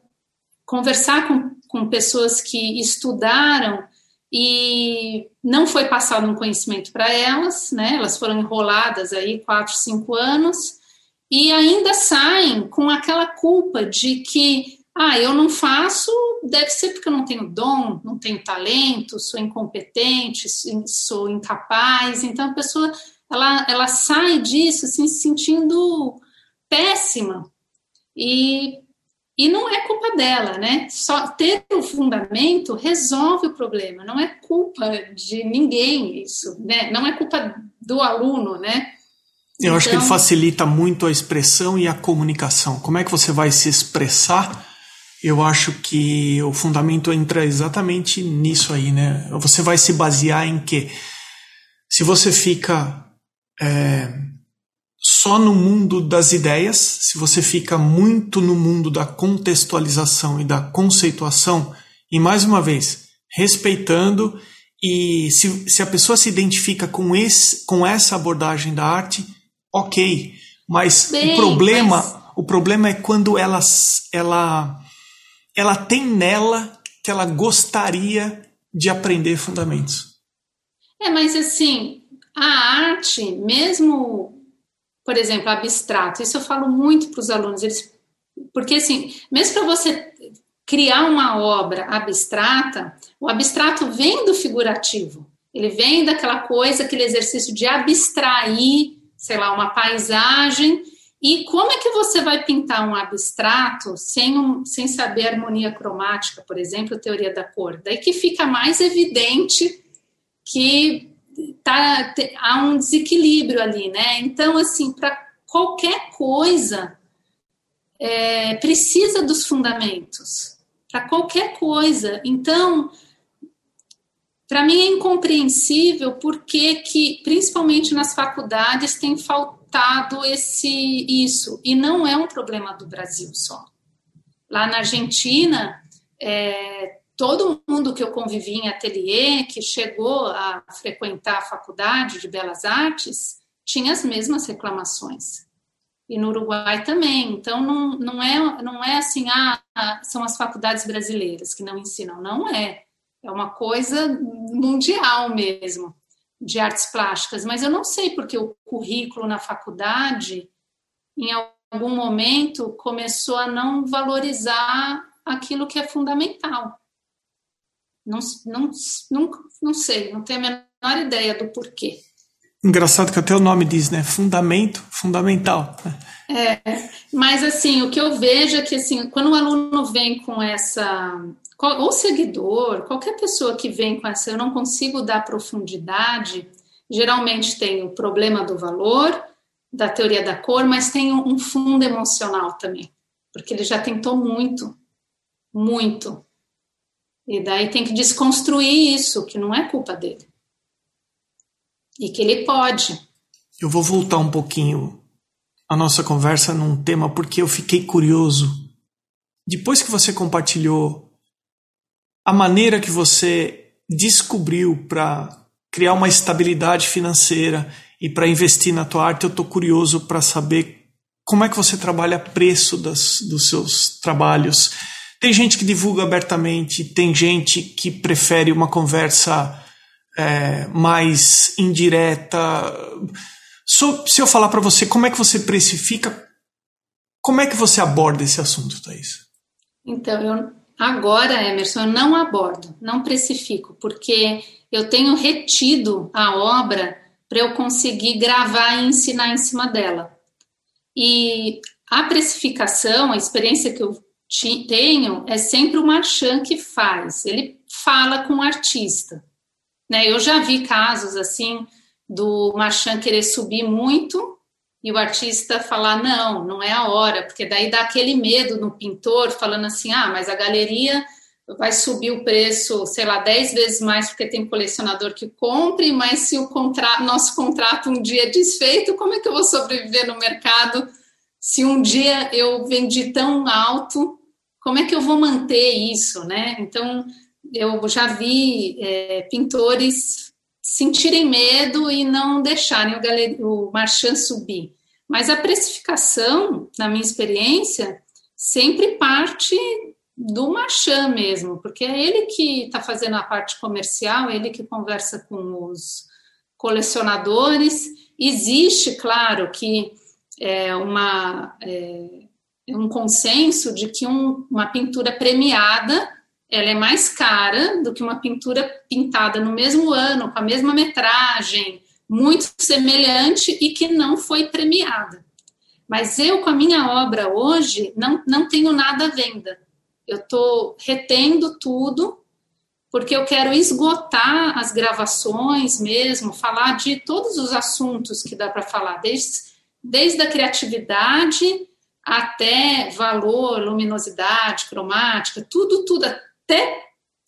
conversar 0.64 1.28
com, 1.28 1.50
com 1.68 1.88
pessoas 1.88 2.40
que 2.40 2.80
estudaram 2.80 3.84
e 4.32 5.28
não 5.42 5.66
foi 5.66 5.84
passado 5.86 6.26
um 6.26 6.34
conhecimento 6.34 6.90
para 6.92 7.12
elas, 7.12 7.70
né? 7.70 7.94
Elas 7.94 8.18
foram 8.18 8.40
enroladas 8.40 9.12
aí 9.12 9.38
quatro, 9.38 9.74
cinco 9.74 10.14
anos 10.14 10.75
e 11.30 11.52
ainda 11.52 11.92
saem 11.94 12.68
com 12.68 12.88
aquela 12.88 13.26
culpa 13.26 13.84
de 13.84 14.20
que 14.20 14.78
ah, 14.94 15.18
eu 15.18 15.34
não 15.34 15.50
faço, 15.50 16.10
deve 16.44 16.70
ser 16.70 16.90
porque 16.90 17.08
eu 17.08 17.12
não 17.12 17.24
tenho 17.24 17.48
dom, 17.48 18.00
não 18.02 18.18
tenho 18.18 18.42
talento, 18.42 19.20
sou 19.20 19.38
incompetente, 19.38 20.48
sou 20.86 21.28
incapaz. 21.28 22.24
Então 22.24 22.50
a 22.50 22.54
pessoa 22.54 22.90
ela, 23.30 23.66
ela 23.68 23.86
sai 23.88 24.40
disso 24.40 24.86
assim, 24.86 25.06
se 25.06 25.20
sentindo 25.20 26.20
péssima. 26.68 27.50
E 28.16 28.80
e 29.38 29.50
não 29.50 29.68
é 29.68 29.86
culpa 29.86 30.16
dela, 30.16 30.56
né? 30.56 30.88
Só 30.88 31.28
ter 31.28 31.66
o 31.70 31.82
fundamento 31.82 32.74
resolve 32.74 33.48
o 33.48 33.54
problema, 33.54 34.02
não 34.02 34.18
é 34.18 34.28
culpa 34.28 34.88
de 35.14 35.44
ninguém 35.44 36.22
isso, 36.22 36.56
né? 36.58 36.90
Não 36.90 37.06
é 37.06 37.12
culpa 37.12 37.54
do 37.78 38.00
aluno, 38.00 38.58
né? 38.58 38.95
Eu 39.60 39.68
então... 39.68 39.76
acho 39.76 39.88
que 39.88 39.94
ele 39.94 40.04
então 40.04 40.08
facilita 40.08 40.66
muito 40.66 41.06
a 41.06 41.10
expressão 41.10 41.78
e 41.78 41.88
a 41.88 41.94
comunicação. 41.94 42.78
Como 42.80 42.98
é 42.98 43.04
que 43.04 43.10
você 43.10 43.32
vai 43.32 43.50
se 43.50 43.68
expressar? 43.68 44.66
Eu 45.22 45.42
acho 45.42 45.72
que 45.72 46.42
o 46.42 46.52
fundamento 46.52 47.12
entra 47.12 47.44
exatamente 47.44 48.22
nisso 48.22 48.72
aí, 48.72 48.92
né? 48.92 49.28
Você 49.32 49.62
vai 49.62 49.78
se 49.78 49.94
basear 49.94 50.46
em 50.46 50.58
quê? 50.58 50.90
Se 51.90 52.04
você 52.04 52.30
fica 52.30 53.06
é, 53.60 54.12
só 54.98 55.38
no 55.38 55.54
mundo 55.54 56.06
das 56.06 56.32
ideias, 56.32 56.98
se 57.00 57.18
você 57.18 57.40
fica 57.40 57.78
muito 57.78 58.40
no 58.40 58.54
mundo 58.54 58.90
da 58.90 59.06
contextualização 59.06 60.40
e 60.40 60.44
da 60.44 60.60
conceituação, 60.60 61.74
e 62.12 62.20
mais 62.20 62.44
uma 62.44 62.60
vez, 62.60 63.06
respeitando, 63.34 64.38
e 64.82 65.30
se, 65.30 65.68
se 65.68 65.82
a 65.82 65.86
pessoa 65.86 66.16
se 66.16 66.28
identifica 66.28 66.86
com, 66.86 67.16
esse, 67.16 67.64
com 67.64 67.86
essa 67.86 68.16
abordagem 68.16 68.74
da 68.74 68.84
arte, 68.84 69.26
ok. 69.80 70.34
Mas 70.68 71.10
Bem, 71.10 71.34
o 71.34 71.36
problema, 71.36 71.96
mas... 71.96 72.32
o 72.36 72.42
problema 72.42 72.88
é 72.88 72.94
quando 72.94 73.38
ela, 73.38 73.60
ela, 74.12 74.80
ela 75.56 75.76
tem 75.76 76.04
nela 76.06 76.80
que 77.04 77.10
ela 77.10 77.24
gostaria 77.24 78.42
de 78.74 78.88
aprender 78.88 79.36
fundamentos. 79.36 80.16
É, 81.00 81.08
mas 81.10 81.36
assim, 81.36 82.02
a 82.36 82.44
arte, 82.44 83.32
mesmo 83.32 84.36
por 85.06 85.16
exemplo, 85.16 85.48
abstrato. 85.48 86.20
Isso 86.20 86.36
eu 86.36 86.40
falo 86.40 86.68
muito 86.68 87.08
para 87.10 87.20
os 87.20 87.30
alunos, 87.30 87.62
eles, 87.62 87.92
porque 88.52 88.74
assim, 88.74 89.14
mesmo 89.30 89.54
para 89.54 89.64
você 89.64 90.12
criar 90.66 91.08
uma 91.08 91.38
obra 91.38 91.86
abstrata, 91.88 92.96
o 93.20 93.30
abstrato 93.30 93.86
vem 93.92 94.24
do 94.26 94.34
figurativo. 94.34 95.24
Ele 95.54 95.68
vem 95.68 96.04
daquela 96.04 96.40
coisa, 96.40 96.82
aquele 96.82 97.04
exercício 97.04 97.54
de 97.54 97.64
abstrair, 97.66 98.95
sei 99.26 99.36
lá, 99.36 99.52
uma 99.52 99.70
paisagem. 99.70 100.84
E 101.20 101.44
como 101.44 101.72
é 101.72 101.78
que 101.78 101.90
você 101.90 102.20
vai 102.20 102.44
pintar 102.44 102.88
um 102.88 102.94
abstrato 102.94 103.96
sem, 103.96 104.38
um, 104.38 104.64
sem 104.64 104.86
saber 104.86 105.26
harmonia 105.26 105.72
cromática, 105.72 106.44
por 106.46 106.56
exemplo, 106.56 107.00
teoria 107.00 107.34
da 107.34 107.42
cor? 107.42 107.82
Daí 107.82 107.96
que 107.96 108.12
fica 108.12 108.46
mais 108.46 108.80
evidente 108.80 109.84
que 110.44 111.10
tá, 111.64 112.14
há 112.38 112.62
um 112.62 112.76
desequilíbrio 112.76 113.60
ali, 113.60 113.88
né? 113.88 114.20
Então, 114.20 114.56
assim, 114.56 114.92
para 114.92 115.18
qualquer 115.44 116.10
coisa, 116.10 116.96
é, 117.98 118.54
precisa 118.54 119.24
dos 119.24 119.44
fundamentos. 119.44 120.56
Para 120.92 121.08
qualquer 121.08 121.58
coisa. 121.58 122.20
Então, 122.24 122.92
para 124.48 124.64
mim 124.64 124.80
é 124.80 124.86
incompreensível 124.86 126.14
porque 126.14 126.76
que, 126.76 127.20
principalmente 127.24 127.94
nas 127.94 128.14
faculdades, 128.14 128.98
tem 128.98 129.16
faltado 129.16 130.24
esse 130.24 131.06
isso. 131.08 131.60
E 131.64 131.74
não 131.74 132.06
é 132.06 132.16
um 132.16 132.28
problema 132.28 132.72
do 132.74 132.86
Brasil 132.86 133.30
só. 133.34 133.64
Lá 134.48 134.66
na 134.66 134.78
Argentina, 134.78 135.82
é, 136.20 137.00
todo 137.16 137.60
mundo 137.66 137.92
que 137.92 138.02
eu 138.02 138.12
convivi 138.12 138.54
em 138.54 138.68
ateliê, 138.68 139.44
que 139.44 139.60
chegou 139.60 140.26
a 140.26 140.62
frequentar 140.80 141.38
a 141.38 141.42
faculdade 141.42 142.20
de 142.20 142.28
belas 142.28 142.64
artes, 142.64 143.38
tinha 143.64 143.92
as 143.92 144.04
mesmas 144.04 144.46
reclamações. 144.46 145.46
E 146.08 146.18
no 146.18 146.28
Uruguai 146.28 146.84
também. 146.84 147.32
Então, 147.32 147.60
não, 147.60 147.98
não, 147.98 148.22
é, 148.22 148.62
não 148.62 148.84
é 148.84 148.98
assim, 148.98 149.26
ah, 149.28 149.60
são 150.04 150.22
as 150.22 150.36
faculdades 150.36 150.86
brasileiras 150.86 151.52
que 151.52 151.64
não 151.64 151.76
ensinam. 151.76 152.22
Não 152.22 152.48
é. 152.48 152.85
É 153.22 153.30
uma 153.30 153.50
coisa 153.50 154.08
mundial 154.08 155.34
mesmo, 155.34 155.94
de 156.40 156.58
artes 156.58 156.86
plásticas. 156.86 157.44
Mas 157.44 157.62
eu 157.62 157.70
não 157.70 157.84
sei 157.84 158.10
porque 158.10 158.38
o 158.38 158.54
currículo 158.64 159.26
na 159.26 159.38
faculdade, 159.38 160.48
em 161.18 161.30
algum 161.32 161.94
momento, 161.94 162.74
começou 162.78 163.36
a 163.36 163.46
não 163.46 163.84
valorizar 163.86 165.02
aquilo 165.24 165.66
que 165.66 165.78
é 165.78 165.86
fundamental. 165.86 166.78
Não, 168.06 168.20
não, 168.46 168.70
não, 169.10 169.30
não 169.60 169.74
sei, 169.74 170.12
não 170.12 170.22
tenho 170.22 170.38
a 170.38 170.42
menor 170.42 171.04
ideia 171.04 171.36
do 171.36 171.48
porquê. 171.48 171.98
Engraçado 172.64 173.12
que 173.12 173.18
até 173.18 173.34
o 173.34 173.40
nome 173.40 173.64
diz, 173.64 173.90
né? 173.90 174.02
Fundamento, 174.02 174.82
fundamental. 174.90 175.76
É, 176.28 176.60
mas 177.12 177.44
assim, 177.44 177.82
o 177.82 177.90
que 177.90 178.00
eu 178.00 178.18
vejo 178.18 178.56
é 178.56 178.62
que 178.62 178.74
assim, 178.74 179.08
quando 179.10 179.30
o 179.30 179.34
aluno 179.34 179.84
vem 179.86 180.18
com 180.20 180.42
essa, 180.42 181.16
ou 181.60 181.90
seguidor, 181.90 182.84
qualquer 182.86 183.16
pessoa 183.16 183.56
que 183.56 183.70
vem 183.70 184.00
com 184.00 184.06
essa, 184.06 184.30
eu 184.30 184.36
não 184.36 184.52
consigo 184.52 185.02
dar 185.02 185.24
profundidade, 185.24 186.48
geralmente 186.90 187.58
tem 187.58 187.82
o 187.82 187.94
problema 187.94 188.44
do 188.44 188.58
valor, 188.58 189.24
da 189.72 189.88
teoria 189.88 190.22
da 190.22 190.36
cor, 190.36 190.64
mas 190.64 190.90
tem 190.90 191.12
um 191.12 191.38
fundo 191.38 191.84
emocional 191.84 192.58
também, 192.58 192.92
porque 193.32 193.54
ele 193.54 193.64
já 193.64 193.80
tentou 193.80 194.16
muito, 194.16 194.76
muito. 195.52 196.24
E 197.26 197.42
daí 197.42 197.70
tem 197.70 197.84
que 197.84 197.92
desconstruir 197.92 198.94
isso, 198.94 199.26
que 199.26 199.38
não 199.38 199.54
é 199.54 199.68
culpa 199.68 199.94
dele. 199.94 200.28
E 201.98 202.10
que 202.10 202.22
ele 202.22 202.44
pode. 202.44 203.00
Eu 203.60 203.68
vou 203.68 203.82
voltar 203.82 204.18
um 204.18 204.30
pouquinho 204.30 205.02
a 205.68 205.76
nossa 205.76 206.04
conversa 206.04 206.54
num 206.54 206.80
tema 206.82 207.12
porque 207.12 207.42
eu 207.42 207.48
fiquei 207.48 207.84
curioso. 207.84 208.48
Depois 209.46 209.82
que 209.82 209.90
você 209.90 210.12
compartilhou 210.12 211.05
a 212.26 212.32
maneira 212.32 212.80
que 212.80 212.90
você 212.90 213.70
descobriu 213.88 214.84
para 214.88 215.28
criar 215.70 215.92
uma 215.92 216.08
estabilidade 216.08 216.88
financeira 216.88 217.72
e 218.00 218.10
para 218.10 218.26
investir 218.26 218.74
na 218.74 218.84
tua 218.84 219.06
arte, 219.06 219.22
eu 219.22 219.30
estou 219.30 219.44
curioso 219.44 220.00
para 220.08 220.20
saber 220.20 220.86
como 221.24 221.44
é 221.44 221.48
que 221.48 221.56
você 221.56 221.76
trabalha 221.76 222.18
preço 222.18 222.76
das, 222.76 223.20
dos 223.20 223.48
seus 223.48 224.00
trabalhos. 224.00 224.72
Tem 225.20 225.32
gente 225.32 225.56
que 225.56 225.64
divulga 225.64 226.02
abertamente, 226.02 226.84
tem 226.84 227.14
gente 227.14 227.62
que 227.62 227.92
prefere 227.92 228.50
uma 228.50 228.68
conversa 228.68 229.64
é, 230.18 230.66
mais 230.68 231.56
indireta. 231.56 232.38
So, 233.64 234.04
se 234.08 234.20
eu 234.20 234.26
falar 234.26 234.48
para 234.48 234.60
você 234.60 234.84
como 234.84 235.06
é 235.06 235.10
que 235.10 235.18
você 235.18 235.40
precifica, 235.40 236.26
como 237.20 237.40
é 237.40 237.46
que 237.46 237.56
você 237.56 237.80
aborda 237.80 238.24
esse 238.24 238.40
assunto, 238.40 238.82
Thaís? 238.82 239.26
Então, 239.86 240.20
eu, 240.20 240.55
agora, 240.78 241.42
Emerson, 241.42 241.80
eu 241.80 241.86
não 241.86 242.14
abordo, 242.14 242.74
não 242.80 243.02
precifico, 243.02 243.74
porque 243.80 244.42
eu 244.70 244.88
tenho 244.88 245.14
retido 245.14 246.10
a 246.12 246.36
obra 246.36 247.00
para 247.28 247.38
eu 247.40 247.54
conseguir 247.54 248.18
gravar 248.18 248.76
e 248.76 248.86
ensinar 248.86 249.32
em 249.32 249.36
cima 249.36 249.66
dela. 249.66 250.16
E 250.96 251.60
a 251.90 252.04
precificação, 252.04 253.12
a 253.12 253.16
experiência 253.16 253.72
que 253.72 253.82
eu 253.82 254.02
tenho, 254.68 255.24
é 255.28 255.38
sempre 255.38 255.78
o 255.78 255.86
Marchand 255.86 256.42
que 256.42 256.56
faz. 256.56 257.24
Ele 257.24 257.60
fala 257.70 258.24
com 258.24 258.34
o 258.34 258.42
artista. 258.42 259.24
Né? 259.88 260.10
Eu 260.10 260.18
já 260.18 260.40
vi 260.40 260.66
casos 260.66 261.16
assim 261.16 261.66
do 262.08 262.52
Marchand 262.56 263.00
querer 263.00 263.22
subir 263.22 263.64
muito 263.64 264.35
e 264.86 264.92
o 264.92 264.96
artista 264.96 265.58
falar 265.58 266.00
não, 266.00 266.44
não 266.44 266.62
é 266.62 266.70
a 266.70 266.86
hora, 266.86 267.24
porque 267.24 267.44
daí 267.44 267.68
dá 267.68 267.80
aquele 267.80 268.14
medo 268.14 268.56
no 268.60 268.70
pintor 268.70 269.32
falando 269.32 269.64
assim, 269.64 269.92
ah, 269.92 270.06
mas 270.12 270.28
a 270.28 270.36
galeria 270.36 271.04
vai 271.58 271.72
subir 271.72 272.12
o 272.12 272.22
preço, 272.22 272.86
sei 272.86 273.04
lá, 273.04 273.18
10 273.18 273.52
vezes 273.52 273.80
mais 273.80 274.10
porque 274.10 274.28
tem 274.28 274.46
colecionador 274.46 275.12
que 275.12 275.28
compre, 275.28 275.90
mas 275.90 276.20
se 276.20 276.38
o 276.38 276.46
contrato, 276.46 277.02
nosso 277.02 277.34
contrato 277.34 277.90
um 277.90 278.00
dia 278.00 278.28
é 278.28 278.30
desfeito, 278.30 278.94
como 278.94 279.12
é 279.12 279.18
que 279.18 279.26
eu 279.26 279.32
vou 279.32 279.42
sobreviver 279.42 280.06
no 280.06 280.20
mercado 280.20 280.88
se 281.40 281.64
um 281.64 281.82
dia 281.82 282.32
eu 282.32 282.64
vendi 282.68 283.12
tão 283.12 283.48
alto, 283.48 284.20
como 284.60 284.78
é 284.78 284.84
que 284.84 284.94
eu 284.94 285.00
vou 285.00 285.18
manter 285.18 285.72
isso, 285.72 286.24
né? 286.26 286.54
Então, 286.60 287.04
eu 287.52 287.88
já 287.88 288.06
vi 288.06 288.76
é, 288.80 289.22
pintores 289.22 290.32
sentirem 290.62 291.24
medo 291.24 291.90
e 291.90 292.04
não 292.04 292.40
deixarem 292.40 292.94
o, 292.94 293.00
galer, 293.00 293.44
o 293.44 293.72
marchand 293.72 294.14
subir. 294.14 294.75
Mas 295.08 295.30
a 295.30 295.36
precificação, 295.36 296.68
na 296.78 296.88
minha 296.88 297.02
experiência, 297.02 298.02
sempre 298.34 298.96
parte 298.96 299.56
do 300.16 300.50
Marchand 300.50 301.10
mesmo, 301.10 301.58
porque 301.58 301.84
é 301.84 302.00
ele 302.00 302.26
que 302.26 302.64
está 302.64 302.80
fazendo 302.80 303.16
a 303.16 303.22
parte 303.22 303.60
comercial, 303.60 304.30
ele 304.30 304.50
que 304.50 304.64
conversa 304.64 305.26
com 305.28 305.64
os 305.64 306.06
colecionadores. 306.56 307.86
Existe, 308.18 308.96
claro, 308.96 309.50
que 309.50 309.92
é, 310.40 310.74
uma, 310.74 311.56
é, 311.62 312.26
um 312.70 312.88
consenso 312.88 313.74
de 313.74 313.88
que 313.88 314.06
um, 314.06 314.46
uma 314.50 314.66
pintura 314.66 315.12
premiada 315.12 316.16
ela 316.50 316.70
é 316.70 316.74
mais 316.74 317.08
cara 317.08 317.82
do 317.82 317.92
que 317.92 318.02
uma 318.02 318.20
pintura 318.20 318.70
pintada 318.88 319.40
no 319.40 319.52
mesmo 319.52 319.92
ano, 319.92 320.32
com 320.32 320.38
a 320.38 320.42
mesma 320.42 320.72
metragem, 320.72 321.82
muito 322.08 322.52
semelhante 322.58 323.56
e 323.60 323.72
que 323.72 323.88
não 323.88 324.16
foi 324.16 324.46
premiada. 324.46 325.24
Mas 325.88 326.18
eu, 326.18 326.40
com 326.42 326.50
a 326.50 326.54
minha 326.54 326.88
obra 327.04 327.32
hoje, 327.32 327.92
não, 327.96 328.22
não 328.26 328.48
tenho 328.48 328.72
nada 328.72 329.06
à 329.06 329.08
venda. 329.08 329.58
Eu 330.06 330.18
estou 330.18 330.76
retendo 330.80 331.58
tudo, 331.58 332.18
porque 332.90 333.14
eu 333.16 333.24
quero 333.24 333.52
esgotar 333.52 334.58
as 334.58 334.72
gravações 334.72 335.80
mesmo, 335.80 336.32
falar 336.32 336.76
de 336.76 336.96
todos 337.00 337.36
os 337.38 337.52
assuntos 337.52 338.22
que 338.22 338.34
dá 338.34 338.48
para 338.48 338.62
falar, 338.62 338.98
desde, 338.98 339.42
desde 339.82 340.22
a 340.22 340.30
criatividade 340.30 341.68
até 342.02 342.90
valor, 342.90 343.60
luminosidade, 343.60 344.66
cromática, 344.70 345.44
tudo, 345.48 345.84
tudo, 345.84 346.04
até 346.04 346.85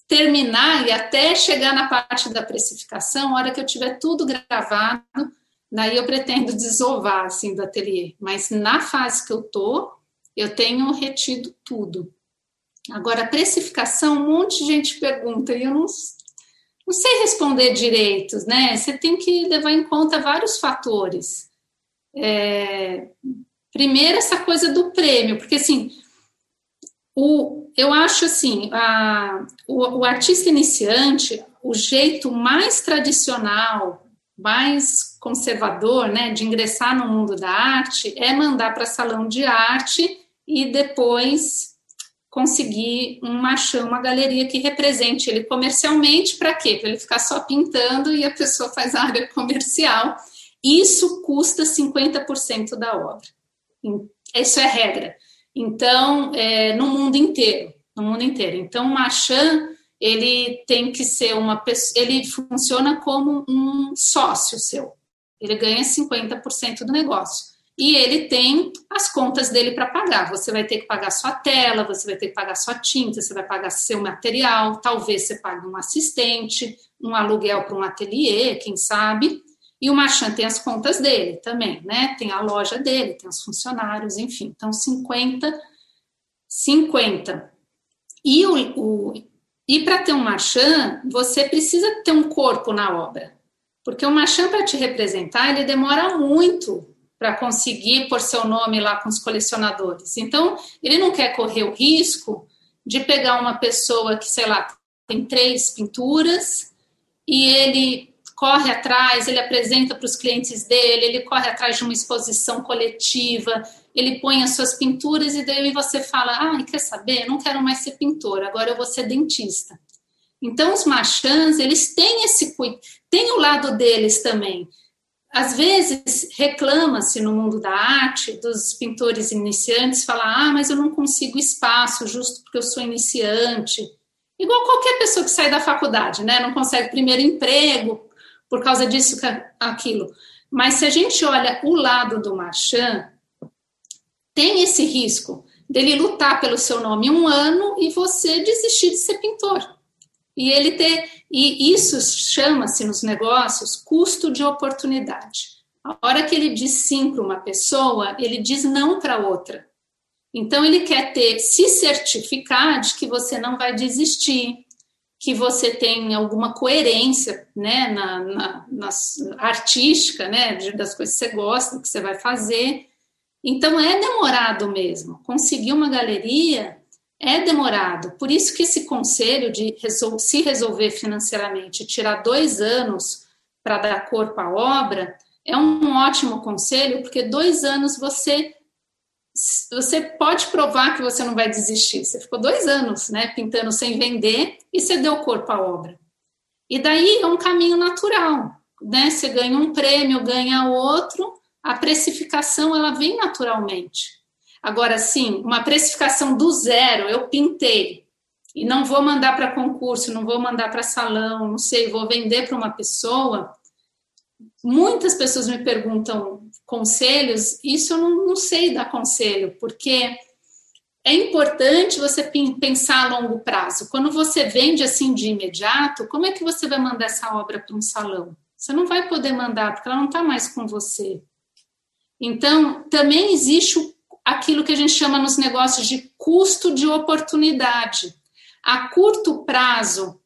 terminar 0.09 0.89
e 0.89 0.91
até 0.91 1.35
chegar 1.35 1.75
na 1.75 1.87
parte 1.87 2.31
da 2.31 2.43
precificação, 2.43 3.37
a 3.37 3.39
hora 3.39 3.51
que 3.51 3.61
eu 3.61 3.67
tiver 3.67 3.99
tudo 3.99 4.27
gravado, 4.27 5.05
daí 5.71 5.97
eu 5.97 6.07
pretendo 6.07 6.57
desovar 6.57 7.27
assim 7.27 7.55
do 7.55 7.63
ateliê. 7.63 8.17
Mas 8.19 8.49
na 8.49 8.81
fase 8.81 9.27
que 9.27 9.33
eu 9.33 9.43
tô, 9.43 9.93
eu 10.35 10.57
tenho 10.57 10.91
retido 10.93 11.55
tudo. 11.63 12.13
Agora, 12.91 13.27
precificação, 13.27 14.17
um 14.17 14.27
monte 14.27 14.61
de 14.61 14.65
gente 14.65 14.99
pergunta 14.99 15.53
e 15.53 15.65
eu 15.65 15.75
não, 15.75 15.85
não 16.87 16.95
sei 16.95 17.21
responder 17.21 17.75
direito, 17.75 18.35
né? 18.47 18.75
Você 18.75 18.97
tem 18.97 19.19
que 19.19 19.47
levar 19.47 19.73
em 19.73 19.85
conta 19.85 20.21
vários 20.21 20.59
fatores. 20.59 21.51
É, 22.17 23.09
primeiro, 23.71 24.17
essa 24.17 24.43
coisa 24.43 24.73
do 24.73 24.91
prêmio, 24.91 25.37
porque 25.37 25.57
assim, 25.57 25.91
o, 27.15 27.68
eu 27.79 27.95
acho 27.95 28.25
assim, 28.25 28.69
a, 28.73 29.47
o, 29.69 29.99
o 29.99 30.05
artista 30.05 30.49
iniciante, 30.49 31.45
o 31.63 31.73
jeito 31.73 32.33
mais 32.33 32.81
tradicional, 32.81 34.05
mais 34.37 35.17
conservador, 35.21 36.09
né, 36.09 36.33
de 36.33 36.45
ingressar 36.45 36.99
no 36.99 37.07
mundo 37.07 37.37
da 37.37 37.49
arte 37.49 38.13
é 38.17 38.33
mandar 38.35 38.75
para 38.75 38.85
salão 38.85 39.29
de 39.29 39.45
arte 39.45 40.19
e 40.45 40.73
depois 40.73 41.77
conseguir 42.29 43.21
um 43.23 43.35
machão, 43.35 43.87
uma 43.87 44.03
galeria 44.03 44.49
que 44.49 44.59
represente 44.59 45.31
ele 45.31 45.45
comercialmente, 45.45 46.37
para 46.37 46.55
quê? 46.55 46.79
Para 46.81 46.89
ele 46.89 46.99
ficar 46.99 47.21
só 47.21 47.41
pintando 47.41 48.13
e 48.13 48.25
a 48.25 48.31
pessoa 48.33 48.71
faz 48.71 48.97
a 48.97 49.05
área 49.05 49.29
comercial. 49.29 50.17
Isso 50.65 51.23
custa 51.23 51.63
50% 51.63 52.71
da 52.77 52.97
obra. 52.97 53.29
Isso 54.35 54.59
é 54.59 54.67
regra. 54.67 55.17
Então, 55.55 56.33
é, 56.35 56.75
no 56.75 56.87
mundo 56.87 57.17
inteiro, 57.17 57.73
no 57.97 58.03
mundo 58.03 58.23
inteiro. 58.23 58.57
Então, 58.57 58.87
o 58.87 58.95
Marchand, 58.95 59.69
ele 60.01 60.65
tem 60.67 60.93
que 60.93 61.05
ser 61.05 61.35
uma 61.35 61.57
pessoa, 61.57 62.03
ele 62.03 62.25
funciona 62.25 63.01
como 63.01 63.45
um 63.49 63.93
sócio 63.97 64.59
seu. 64.59 64.93
Ele 65.41 65.57
ganha 65.57 65.83
50% 65.83 66.85
do 66.85 66.93
negócio 66.93 67.59
e 67.79 67.95
ele 67.97 68.27
tem 68.27 68.73
as 68.91 69.11
contas 69.13 69.51
dele 69.51 69.71
para 69.71 69.87
pagar. 69.87 70.29
Você 70.31 70.51
vai 70.51 70.65
ter 70.65 70.79
que 70.79 70.87
pagar 70.87 71.13
sua 71.13 71.33
tela, 71.33 71.85
você 71.85 72.07
vai 72.07 72.17
ter 72.17 72.29
que 72.29 72.35
pagar 72.35 72.57
sua 72.57 72.75
tinta, 72.75 73.23
você 73.23 73.33
vai 73.33 73.47
pagar 73.47 73.71
seu 73.71 74.01
material, 74.01 74.81
talvez 74.81 75.27
você 75.27 75.37
pague 75.37 75.65
um 75.65 75.77
assistente, 75.77 76.77
um 77.01 77.15
aluguel 77.15 77.63
para 77.65 77.77
um 77.77 77.83
ateliê, 77.83 78.57
quem 78.57 78.77
sabe. 78.77 79.41
E 79.81 79.91
o 79.91 79.95
Marchand 79.95 80.33
tem 80.33 80.45
as 80.45 80.59
contas 80.59 81.01
dele 81.01 81.37
também, 81.37 81.81
né? 81.85 82.17
Tem 82.19 82.33
a 82.33 82.41
loja 82.41 82.79
dele, 82.79 83.15
tem 83.15 83.29
os 83.29 83.43
funcionários, 83.43 84.19
enfim. 84.19 84.53
Então, 84.57 84.73
50, 84.73 85.61
50. 86.49 87.53
E, 88.25 88.45
o, 88.45 88.55
o 88.77 89.15
e 89.69 89.85
para 89.85 90.03
ter 90.03 90.13
um 90.13 90.19
Marchand, 90.19 91.03
você 91.11 91.49
precisa 91.49 92.03
ter 92.03 92.13
um 92.13 92.29
corpo 92.29 92.73
na 92.73 92.99
obra. 92.99 93.37
Porque 93.85 94.05
o 94.05 94.11
Marchand, 94.11 94.49
para 94.49 94.65
te 94.65 94.77
representar, 94.77 95.51
ele 95.51 95.65
demora 95.65 96.19
muito 96.19 96.95
para 97.19 97.37
conseguir 97.37 98.09
pôr 98.09 98.21
seu 98.21 98.45
nome 98.45 98.81
lá 98.81 98.97
com 98.97 99.09
os 99.09 99.19
colecionadores. 99.19 100.17
Então, 100.17 100.57
ele 100.83 100.99
não 100.99 101.13
quer 101.13 101.35
correr 101.35 101.65
o 101.65 101.75
risco 101.75 102.47
de 102.87 103.01
pegar 103.01 103.41
uma 103.41 103.59
pessoa 103.59 104.17
que, 104.17 104.27
sei 104.27 104.47
lá, 104.47 104.67
tem 105.07 105.25
três 105.25 105.71
pinturas 105.71 106.73
e 107.27 107.47
ele 107.49 108.15
corre 108.39 108.71
atrás, 108.71 109.27
ele 109.27 109.41
apresenta 109.41 109.97
para 109.97 110.07
os 110.07 110.15
clientes 110.15 110.65
dele, 110.65 111.07
ele 111.07 111.21
corre 111.23 111.49
atrás 111.49 111.77
de 111.77 111.83
uma 111.83 111.93
exposição 111.93 112.63
coletiva, 112.63 113.65
ele 113.93 114.21
põe 114.21 114.45
as 114.45 114.55
suas 114.55 114.75
pinturas 114.75 115.35
e 115.35 115.45
daí 115.45 115.73
você 115.73 116.01
fala: 116.01 116.31
ah, 116.33 116.65
quer 116.65 116.79
saber? 116.79 117.27
Não 117.27 117.39
quero 117.39 117.61
mais 117.61 117.79
ser 117.79 117.93
pintor, 117.99 118.45
agora 118.45 118.71
eu 118.71 118.77
vou 118.77 118.87
ser 118.87 119.09
dentista. 119.09 119.77
Então, 120.41 120.73
os 120.73 120.85
marchands, 120.85 121.59
eles 121.59 121.97
têm 121.97 122.25
esse 122.25 122.55
tem 123.11 123.33
o 123.33 123.41
lado 123.41 123.77
deles 123.77 124.23
também. 124.23 124.69
Às 125.33 125.57
vezes 125.57 126.29
reclama-se 126.39 127.21
no 127.21 127.33
mundo 127.33 127.61
da 127.61 127.71
arte 127.71 128.35
dos 128.41 128.73
pintores 128.75 129.33
iniciantes, 129.33 130.05
falar: 130.05 130.47
"Ah, 130.47 130.53
mas 130.53 130.71
eu 130.71 130.77
não 130.77 130.95
consigo 130.95 131.37
espaço 131.39 132.07
justo 132.07 132.45
porque 132.45 132.59
eu 132.59 132.63
sou 132.63 132.85
iniciante". 132.85 133.83
Igual 134.39 134.65
qualquer 134.65 134.99
pessoa 135.01 135.25
que 135.25 135.31
sai 135.33 135.51
da 135.51 135.59
faculdade, 135.59 136.23
né? 136.23 136.39
Não 136.39 136.55
consegue 136.55 136.91
primeiro 136.91 137.21
emprego 137.21 138.08
por 138.49 138.63
causa 138.63 138.87
disso 138.87 139.21
aquilo. 139.61 140.13
Mas 140.51 140.75
se 140.75 140.87
a 140.87 140.91
gente 140.91 141.25
olha 141.25 141.61
o 141.63 141.75
lado 141.75 142.21
do 142.23 142.35
marchand, 142.35 143.11
tem 144.35 144.63
esse 144.63 144.85
risco 144.85 145.45
dele 145.69 145.97
lutar 145.97 146.41
pelo 146.41 146.57
seu 146.57 146.81
nome 146.81 147.11
um 147.11 147.27
ano 147.27 147.77
e 147.79 147.91
você 147.91 148.41
desistir 148.41 148.91
de 148.91 148.97
ser 148.97 149.19
pintor. 149.19 149.77
E 150.37 150.51
ele 150.51 150.73
ter 150.73 151.19
e 151.31 151.75
isso 151.75 152.01
chama-se 152.01 152.85
nos 152.85 153.03
negócios 153.03 153.77
custo 153.77 154.33
de 154.33 154.43
oportunidade. 154.43 155.59
A 155.85 155.99
hora 156.03 156.23
que 156.23 156.35
ele 156.35 156.51
diz 156.51 156.73
sim 156.73 157.13
para 157.13 157.23
uma 157.23 157.41
pessoa, 157.41 158.17
ele 158.19 158.39
diz 158.39 158.65
não 158.65 158.99
para 158.99 159.19
outra. 159.19 159.69
Então 160.33 160.65
ele 160.65 160.81
quer 160.81 161.13
ter 161.13 161.39
se 161.39 161.69
certificar 161.69 162.81
de 162.81 162.95
que 162.95 163.07
você 163.07 163.39
não 163.39 163.59
vai 163.59 163.75
desistir, 163.75 164.67
que 165.19 165.35
você 165.35 165.75
tem 165.75 166.15
alguma 166.15 166.55
coerência, 166.55 167.49
né, 167.55 167.89
na, 167.89 168.21
na, 168.21 168.67
na 168.71 168.89
artística, 169.39 170.29
né, 170.29 170.57
das 170.73 170.95
coisas 170.95 171.19
que 171.19 171.27
você 171.27 171.35
gosta, 171.35 171.81
que 171.81 171.89
você 171.89 172.01
vai 172.01 172.15
fazer. 172.15 172.87
Então 173.43 173.81
é 173.81 173.99
demorado 173.99 174.71
mesmo. 174.71 175.21
Conseguir 175.25 175.73
uma 175.73 175.89
galeria 175.89 176.79
é 177.21 177.41
demorado. 177.41 178.13
Por 178.13 178.31
isso 178.31 178.55
que 178.55 178.63
esse 178.63 178.85
conselho 178.85 179.51
de 179.51 179.77
resol 179.83 180.19
se 180.21 180.41
resolver 180.43 180.91
financeiramente, 180.93 181.85
tirar 181.85 182.23
dois 182.23 182.61
anos 182.61 183.27
para 183.63 183.79
dar 183.79 184.09
corpo 184.09 184.41
à 184.41 184.49
obra, 184.51 185.19
é 185.45 185.57
um 185.57 185.97
ótimo 185.97 186.43
conselho, 186.43 187.03
porque 187.03 187.25
dois 187.25 187.65
anos 187.65 187.99
você 187.99 188.55
você 189.71 190.01
pode 190.01 190.47
provar 190.49 190.97
que 190.97 191.03
você 191.03 191.25
não 191.25 191.35
vai 191.35 191.49
desistir. 191.49 192.05
Você 192.05 192.21
ficou 192.21 192.41
dois 192.41 192.67
anos, 192.67 193.09
né, 193.11 193.29
pintando 193.29 193.71
sem 193.71 193.99
vender 193.99 194.59
e 194.73 194.81
você 194.81 194.99
deu 194.99 195.19
corpo 195.19 195.51
à 195.53 195.61
obra. 195.61 195.99
E 196.69 196.79
daí 196.79 197.21
é 197.21 197.27
um 197.27 197.37
caminho 197.37 197.77
natural, 197.77 198.51
né? 198.83 199.11
Você 199.11 199.29
ganha 199.29 199.57
um 199.57 199.73
prêmio, 199.73 200.23
ganha 200.23 200.69
outro, 200.69 201.33
a 201.63 201.75
precificação 201.75 202.77
ela 202.77 202.91
vem 202.91 203.17
naturalmente. 203.17 204.19
Agora, 204.63 204.99
sim, 204.99 205.43
uma 205.45 205.63
precificação 205.63 206.37
do 206.37 206.51
zero, 206.51 207.09
eu 207.09 207.29
pintei 207.29 208.07
e 208.55 208.65
não 208.65 208.85
vou 208.85 209.01
mandar 209.01 209.37
para 209.37 209.55
concurso, 209.55 210.13
não 210.13 210.25
vou 210.25 210.39
mandar 210.41 210.71
para 210.71 210.83
salão, 210.83 211.49
não 211.49 211.59
sei, 211.59 211.91
vou 211.91 212.09
vender 212.09 212.47
para 212.47 212.57
uma 212.57 212.71
pessoa. 212.71 213.53
Muitas 214.63 215.15
pessoas 215.15 215.49
me 215.49 215.63
perguntam 215.63 216.48
conselhos, 216.69 217.59
isso 217.65 217.95
eu 217.95 217.99
não, 217.99 218.27
não 218.27 218.37
sei 218.37 218.75
dar 218.75 218.91
conselho, 218.91 219.57
porque 219.59 220.15
é 221.03 221.15
importante 221.15 221.99
você 221.99 222.31
pensar 222.61 223.07
a 223.07 223.19
longo 223.19 223.39
prazo. 223.39 223.89
Quando 223.89 224.13
você 224.13 224.45
vende 224.45 224.83
assim 224.83 225.15
de 225.15 225.29
imediato, 225.29 226.07
como 226.07 226.27
é 226.27 226.33
que 226.33 226.45
você 226.45 226.69
vai 226.69 226.79
mandar 226.79 227.07
essa 227.07 227.35
obra 227.35 227.59
para 227.59 227.75
um 227.75 227.81
salão? 227.81 228.37
Você 228.55 228.75
não 228.75 228.87
vai 228.87 229.09
poder 229.09 229.33
mandar, 229.33 229.73
porque 229.73 229.89
ela 229.89 229.97
não 229.97 230.09
está 230.09 230.23
mais 230.23 230.49
com 230.49 230.67
você. 230.67 231.23
Então, 232.21 232.87
também 232.91 233.33
existe 233.33 233.79
aquilo 234.23 234.63
que 234.63 234.73
a 234.73 234.77
gente 234.77 234.93
chama 234.93 235.19
nos 235.19 235.39
negócios 235.39 235.89
de 235.89 236.13
custo 236.19 236.75
de 236.75 236.87
oportunidade. 236.87 238.15
A 238.63 238.89
curto 238.89 239.43
prazo, 239.43 240.21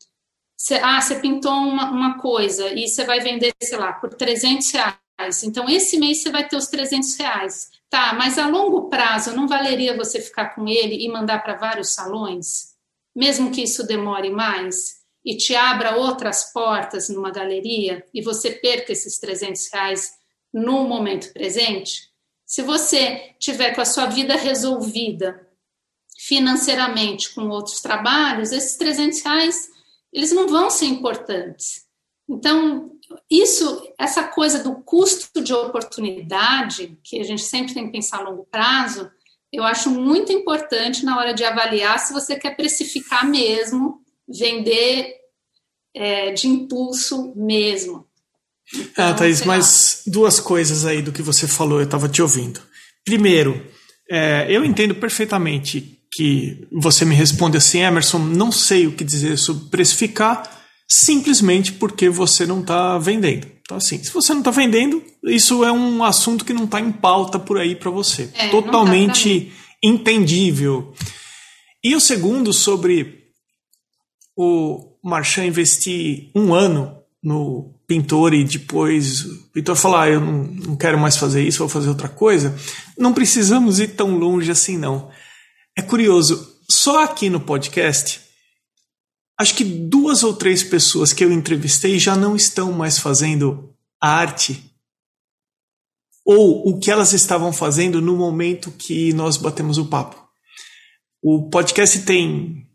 você, 0.56 0.74
ah, 0.82 1.00
você 1.00 1.20
pintou 1.20 1.52
uma, 1.52 1.88
uma 1.88 2.18
coisa 2.18 2.68
e 2.74 2.88
você 2.88 3.04
vai 3.04 3.20
vender, 3.20 3.54
sei 3.62 3.78
lá, 3.78 3.92
por 3.92 4.12
300 4.12 4.68
reais. 4.72 5.01
Então, 5.42 5.68
esse 5.68 5.98
mês 5.98 6.22
você 6.22 6.30
vai 6.30 6.48
ter 6.48 6.56
os 6.56 6.68
300 6.68 7.16
reais. 7.16 7.70
Tá, 7.88 8.14
mas 8.14 8.38
a 8.38 8.48
longo 8.48 8.88
prazo 8.88 9.36
não 9.36 9.46
valeria 9.46 9.96
você 9.96 10.20
ficar 10.20 10.54
com 10.54 10.66
ele 10.66 11.04
e 11.04 11.08
mandar 11.08 11.42
para 11.42 11.56
vários 11.56 11.90
salões? 11.90 12.72
Mesmo 13.14 13.50
que 13.50 13.62
isso 13.62 13.86
demore 13.86 14.30
mais 14.30 15.02
e 15.24 15.36
te 15.36 15.54
abra 15.54 15.96
outras 15.96 16.52
portas 16.52 17.08
numa 17.10 17.30
galeria 17.30 18.04
e 18.14 18.22
você 18.22 18.50
perca 18.50 18.92
esses 18.92 19.18
300 19.18 19.70
reais 19.72 20.10
no 20.52 20.84
momento 20.84 21.32
presente? 21.32 22.10
Se 22.46 22.62
você 22.62 23.34
tiver 23.38 23.74
com 23.74 23.80
a 23.82 23.86
sua 23.86 24.06
vida 24.06 24.36
resolvida 24.36 25.46
financeiramente 26.18 27.34
com 27.34 27.48
outros 27.48 27.80
trabalhos, 27.80 28.52
esses 28.52 28.76
300 28.76 29.22
reais 29.22 29.70
eles 30.12 30.32
não 30.32 30.46
vão 30.46 30.70
ser 30.70 30.86
importantes. 30.86 31.86
Então, 32.28 32.91
isso, 33.30 33.92
essa 33.98 34.24
coisa 34.24 34.62
do 34.62 34.76
custo 34.76 35.40
de 35.42 35.52
oportunidade, 35.52 36.98
que 37.02 37.20
a 37.20 37.24
gente 37.24 37.42
sempre 37.42 37.74
tem 37.74 37.86
que 37.86 37.92
pensar 37.92 38.18
a 38.18 38.22
longo 38.22 38.46
prazo, 38.50 39.10
eu 39.52 39.64
acho 39.64 39.90
muito 39.90 40.32
importante 40.32 41.04
na 41.04 41.18
hora 41.18 41.34
de 41.34 41.44
avaliar 41.44 41.98
se 41.98 42.12
você 42.12 42.36
quer 42.36 42.56
precificar 42.56 43.28
mesmo, 43.28 44.00
vender 44.26 45.14
é, 45.94 46.32
de 46.32 46.48
impulso 46.48 47.32
mesmo. 47.36 48.06
Então, 48.74 49.08
ah, 49.08 49.14
Thaís, 49.14 49.44
mas 49.44 50.02
duas 50.06 50.40
coisas 50.40 50.86
aí 50.86 51.02
do 51.02 51.12
que 51.12 51.20
você 51.20 51.46
falou, 51.46 51.78
eu 51.78 51.84
estava 51.84 52.08
te 52.08 52.22
ouvindo. 52.22 52.60
Primeiro, 53.04 53.66
é, 54.10 54.46
eu 54.48 54.64
entendo 54.64 54.94
perfeitamente 54.94 55.98
que 56.14 56.66
você 56.70 57.04
me 57.04 57.14
responde 57.14 57.56
assim, 57.56 57.80
Emerson, 57.80 58.18
não 58.18 58.52
sei 58.52 58.86
o 58.86 58.92
que 58.92 59.04
dizer 59.04 59.36
sobre 59.36 59.68
precificar, 59.70 60.61
simplesmente 60.94 61.72
porque 61.72 62.10
você 62.10 62.44
não 62.44 62.60
está 62.60 62.98
vendendo. 62.98 63.46
Então, 63.62 63.78
assim, 63.78 64.02
se 64.02 64.12
você 64.12 64.34
não 64.34 64.40
está 64.40 64.50
vendendo, 64.50 65.02
isso 65.24 65.64
é 65.64 65.72
um 65.72 66.04
assunto 66.04 66.44
que 66.44 66.52
não 66.52 66.64
está 66.64 66.78
em 66.78 66.92
pauta 66.92 67.38
por 67.38 67.58
aí 67.58 67.74
para 67.74 67.90
você. 67.90 68.28
É, 68.34 68.44
tá 68.44 68.50
Totalmente 68.50 69.40
tá 69.40 69.52
entendível. 69.82 70.92
E 71.82 71.94
o 71.96 72.00
segundo, 72.00 72.52
sobre 72.52 73.22
o 74.36 74.98
Marchand 75.02 75.46
investir 75.46 76.30
um 76.34 76.52
ano 76.52 76.98
no 77.22 77.74
pintor 77.86 78.34
e 78.34 78.44
depois 78.44 79.24
o 79.24 79.50
pintor 79.50 79.76
falar, 79.76 80.02
ah, 80.02 80.10
eu 80.10 80.20
não, 80.20 80.44
não 80.44 80.76
quero 80.76 80.98
mais 80.98 81.16
fazer 81.16 81.42
isso, 81.42 81.60
vou 81.60 81.68
fazer 81.68 81.88
outra 81.88 82.08
coisa, 82.08 82.54
não 82.98 83.14
precisamos 83.14 83.80
ir 83.80 83.88
tão 83.88 84.18
longe 84.18 84.50
assim, 84.50 84.76
não. 84.76 85.10
É 85.76 85.80
curioso, 85.80 86.54
só 86.68 87.02
aqui 87.02 87.30
no 87.30 87.40
podcast, 87.40 88.20
acho 89.42 89.54
que 89.54 89.64
duas 89.64 90.22
ou 90.22 90.32
três 90.34 90.62
pessoas 90.62 91.12
que 91.12 91.24
eu 91.24 91.32
entrevistei 91.32 91.98
já 91.98 92.16
não 92.16 92.34
estão 92.34 92.72
mais 92.72 92.98
fazendo 92.98 93.74
arte 94.00 94.72
ou 96.24 96.68
o 96.68 96.78
que 96.78 96.90
elas 96.90 97.12
estavam 97.12 97.52
fazendo 97.52 98.00
no 98.00 98.16
momento 98.16 98.70
que 98.70 99.12
nós 99.12 99.36
batemos 99.36 99.76
o 99.76 99.86
papo. 99.86 100.16
O 101.20 101.50
podcast 101.50 102.00
tem 102.02 102.66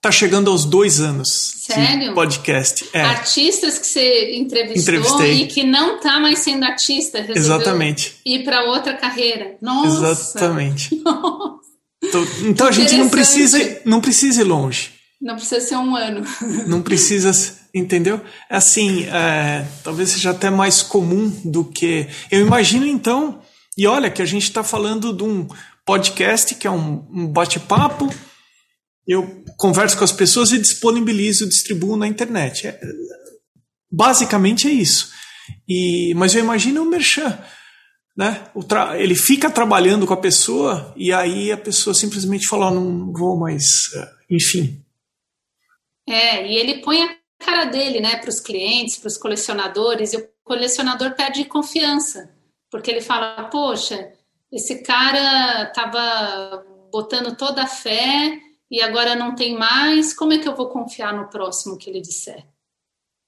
Tá 0.00 0.12
chegando 0.12 0.48
aos 0.48 0.64
dois 0.64 1.00
anos 1.00 1.64
Sério? 1.66 2.14
podcast. 2.14 2.88
É. 2.92 3.00
Artistas 3.00 3.80
que 3.80 3.86
você 3.86 4.36
entrevistou 4.36 4.80
Entrevistei. 4.80 5.42
e 5.42 5.46
que 5.48 5.64
não 5.64 5.98
tá 5.98 6.20
mais 6.20 6.38
sendo 6.38 6.64
artista, 6.64 7.18
Exatamente. 7.34 8.14
ir 8.24 8.44
para 8.44 8.62
outra 8.62 8.96
carreira. 8.96 9.56
Nossa. 9.60 10.10
Exatamente. 10.10 10.94
Nossa. 11.02 11.68
Então, 12.02 12.26
então 12.44 12.66
a 12.68 12.70
gente 12.70 12.96
não 12.96 13.08
precisa, 13.08 13.80
não 13.84 14.00
precisa 14.00 14.40
ir 14.40 14.44
longe. 14.44 14.97
Não 15.20 15.34
precisa 15.34 15.60
ser 15.60 15.76
um 15.76 15.96
ano. 15.96 16.24
Não 16.66 16.82
precisa, 16.82 17.30
entendeu? 17.74 18.20
Assim, 18.48 19.04
é, 19.04 19.66
talvez 19.82 20.10
seja 20.10 20.30
até 20.30 20.50
mais 20.50 20.82
comum 20.82 21.28
do 21.44 21.64
que. 21.64 22.06
Eu 22.30 22.40
imagino 22.40 22.86
então, 22.86 23.40
e 23.76 23.86
olha 23.86 24.10
que 24.10 24.22
a 24.22 24.26
gente 24.26 24.44
está 24.44 24.62
falando 24.62 25.12
de 25.12 25.24
um 25.24 25.48
podcast 25.84 26.54
que 26.54 26.66
é 26.66 26.70
um, 26.70 27.06
um 27.10 27.26
bate-papo 27.26 28.08
eu 29.08 29.42
converso 29.56 29.96
com 29.96 30.04
as 30.04 30.12
pessoas 30.12 30.52
e 30.52 30.58
disponibilizo, 30.58 31.48
distribuo 31.48 31.96
na 31.96 32.06
internet. 32.06 32.66
É, 32.66 32.78
basicamente 33.90 34.68
é 34.68 34.70
isso. 34.70 35.10
E, 35.66 36.12
mas 36.14 36.34
eu 36.34 36.44
imagino 36.44 36.82
o 36.82 36.90
merchan. 36.90 37.38
Né? 38.14 38.50
ele 38.98 39.14
fica 39.14 39.48
trabalhando 39.48 40.04
com 40.04 40.12
a 40.12 40.16
pessoa 40.16 40.92
e 40.96 41.12
aí 41.12 41.52
a 41.52 41.56
pessoa 41.56 41.94
simplesmente 41.94 42.46
fala: 42.46 42.70
não 42.70 43.12
vou 43.12 43.38
mais. 43.38 43.94
É, 43.94 44.08
enfim. 44.30 44.84
É, 46.08 46.46
e 46.46 46.56
ele 46.56 46.80
põe 46.80 47.02
a 47.02 47.16
cara 47.38 47.66
dele 47.66 48.00
né, 48.00 48.16
para 48.16 48.30
os 48.30 48.40
clientes, 48.40 48.96
para 48.96 49.08
os 49.08 49.18
colecionadores, 49.18 50.12
e 50.12 50.16
o 50.16 50.28
colecionador 50.42 51.14
perde 51.14 51.44
confiança, 51.44 52.34
porque 52.70 52.90
ele 52.90 53.02
fala: 53.02 53.44
poxa, 53.44 54.12
esse 54.50 54.82
cara 54.82 55.64
estava 55.64 56.64
botando 56.90 57.36
toda 57.36 57.62
a 57.62 57.66
fé 57.66 58.40
e 58.70 58.80
agora 58.80 59.14
não 59.14 59.34
tem 59.34 59.56
mais, 59.56 60.14
como 60.14 60.32
é 60.32 60.38
que 60.38 60.48
eu 60.48 60.56
vou 60.56 60.68
confiar 60.68 61.14
no 61.14 61.28
próximo 61.28 61.76
que 61.76 61.90
ele 61.90 62.00
disser? 62.00 62.46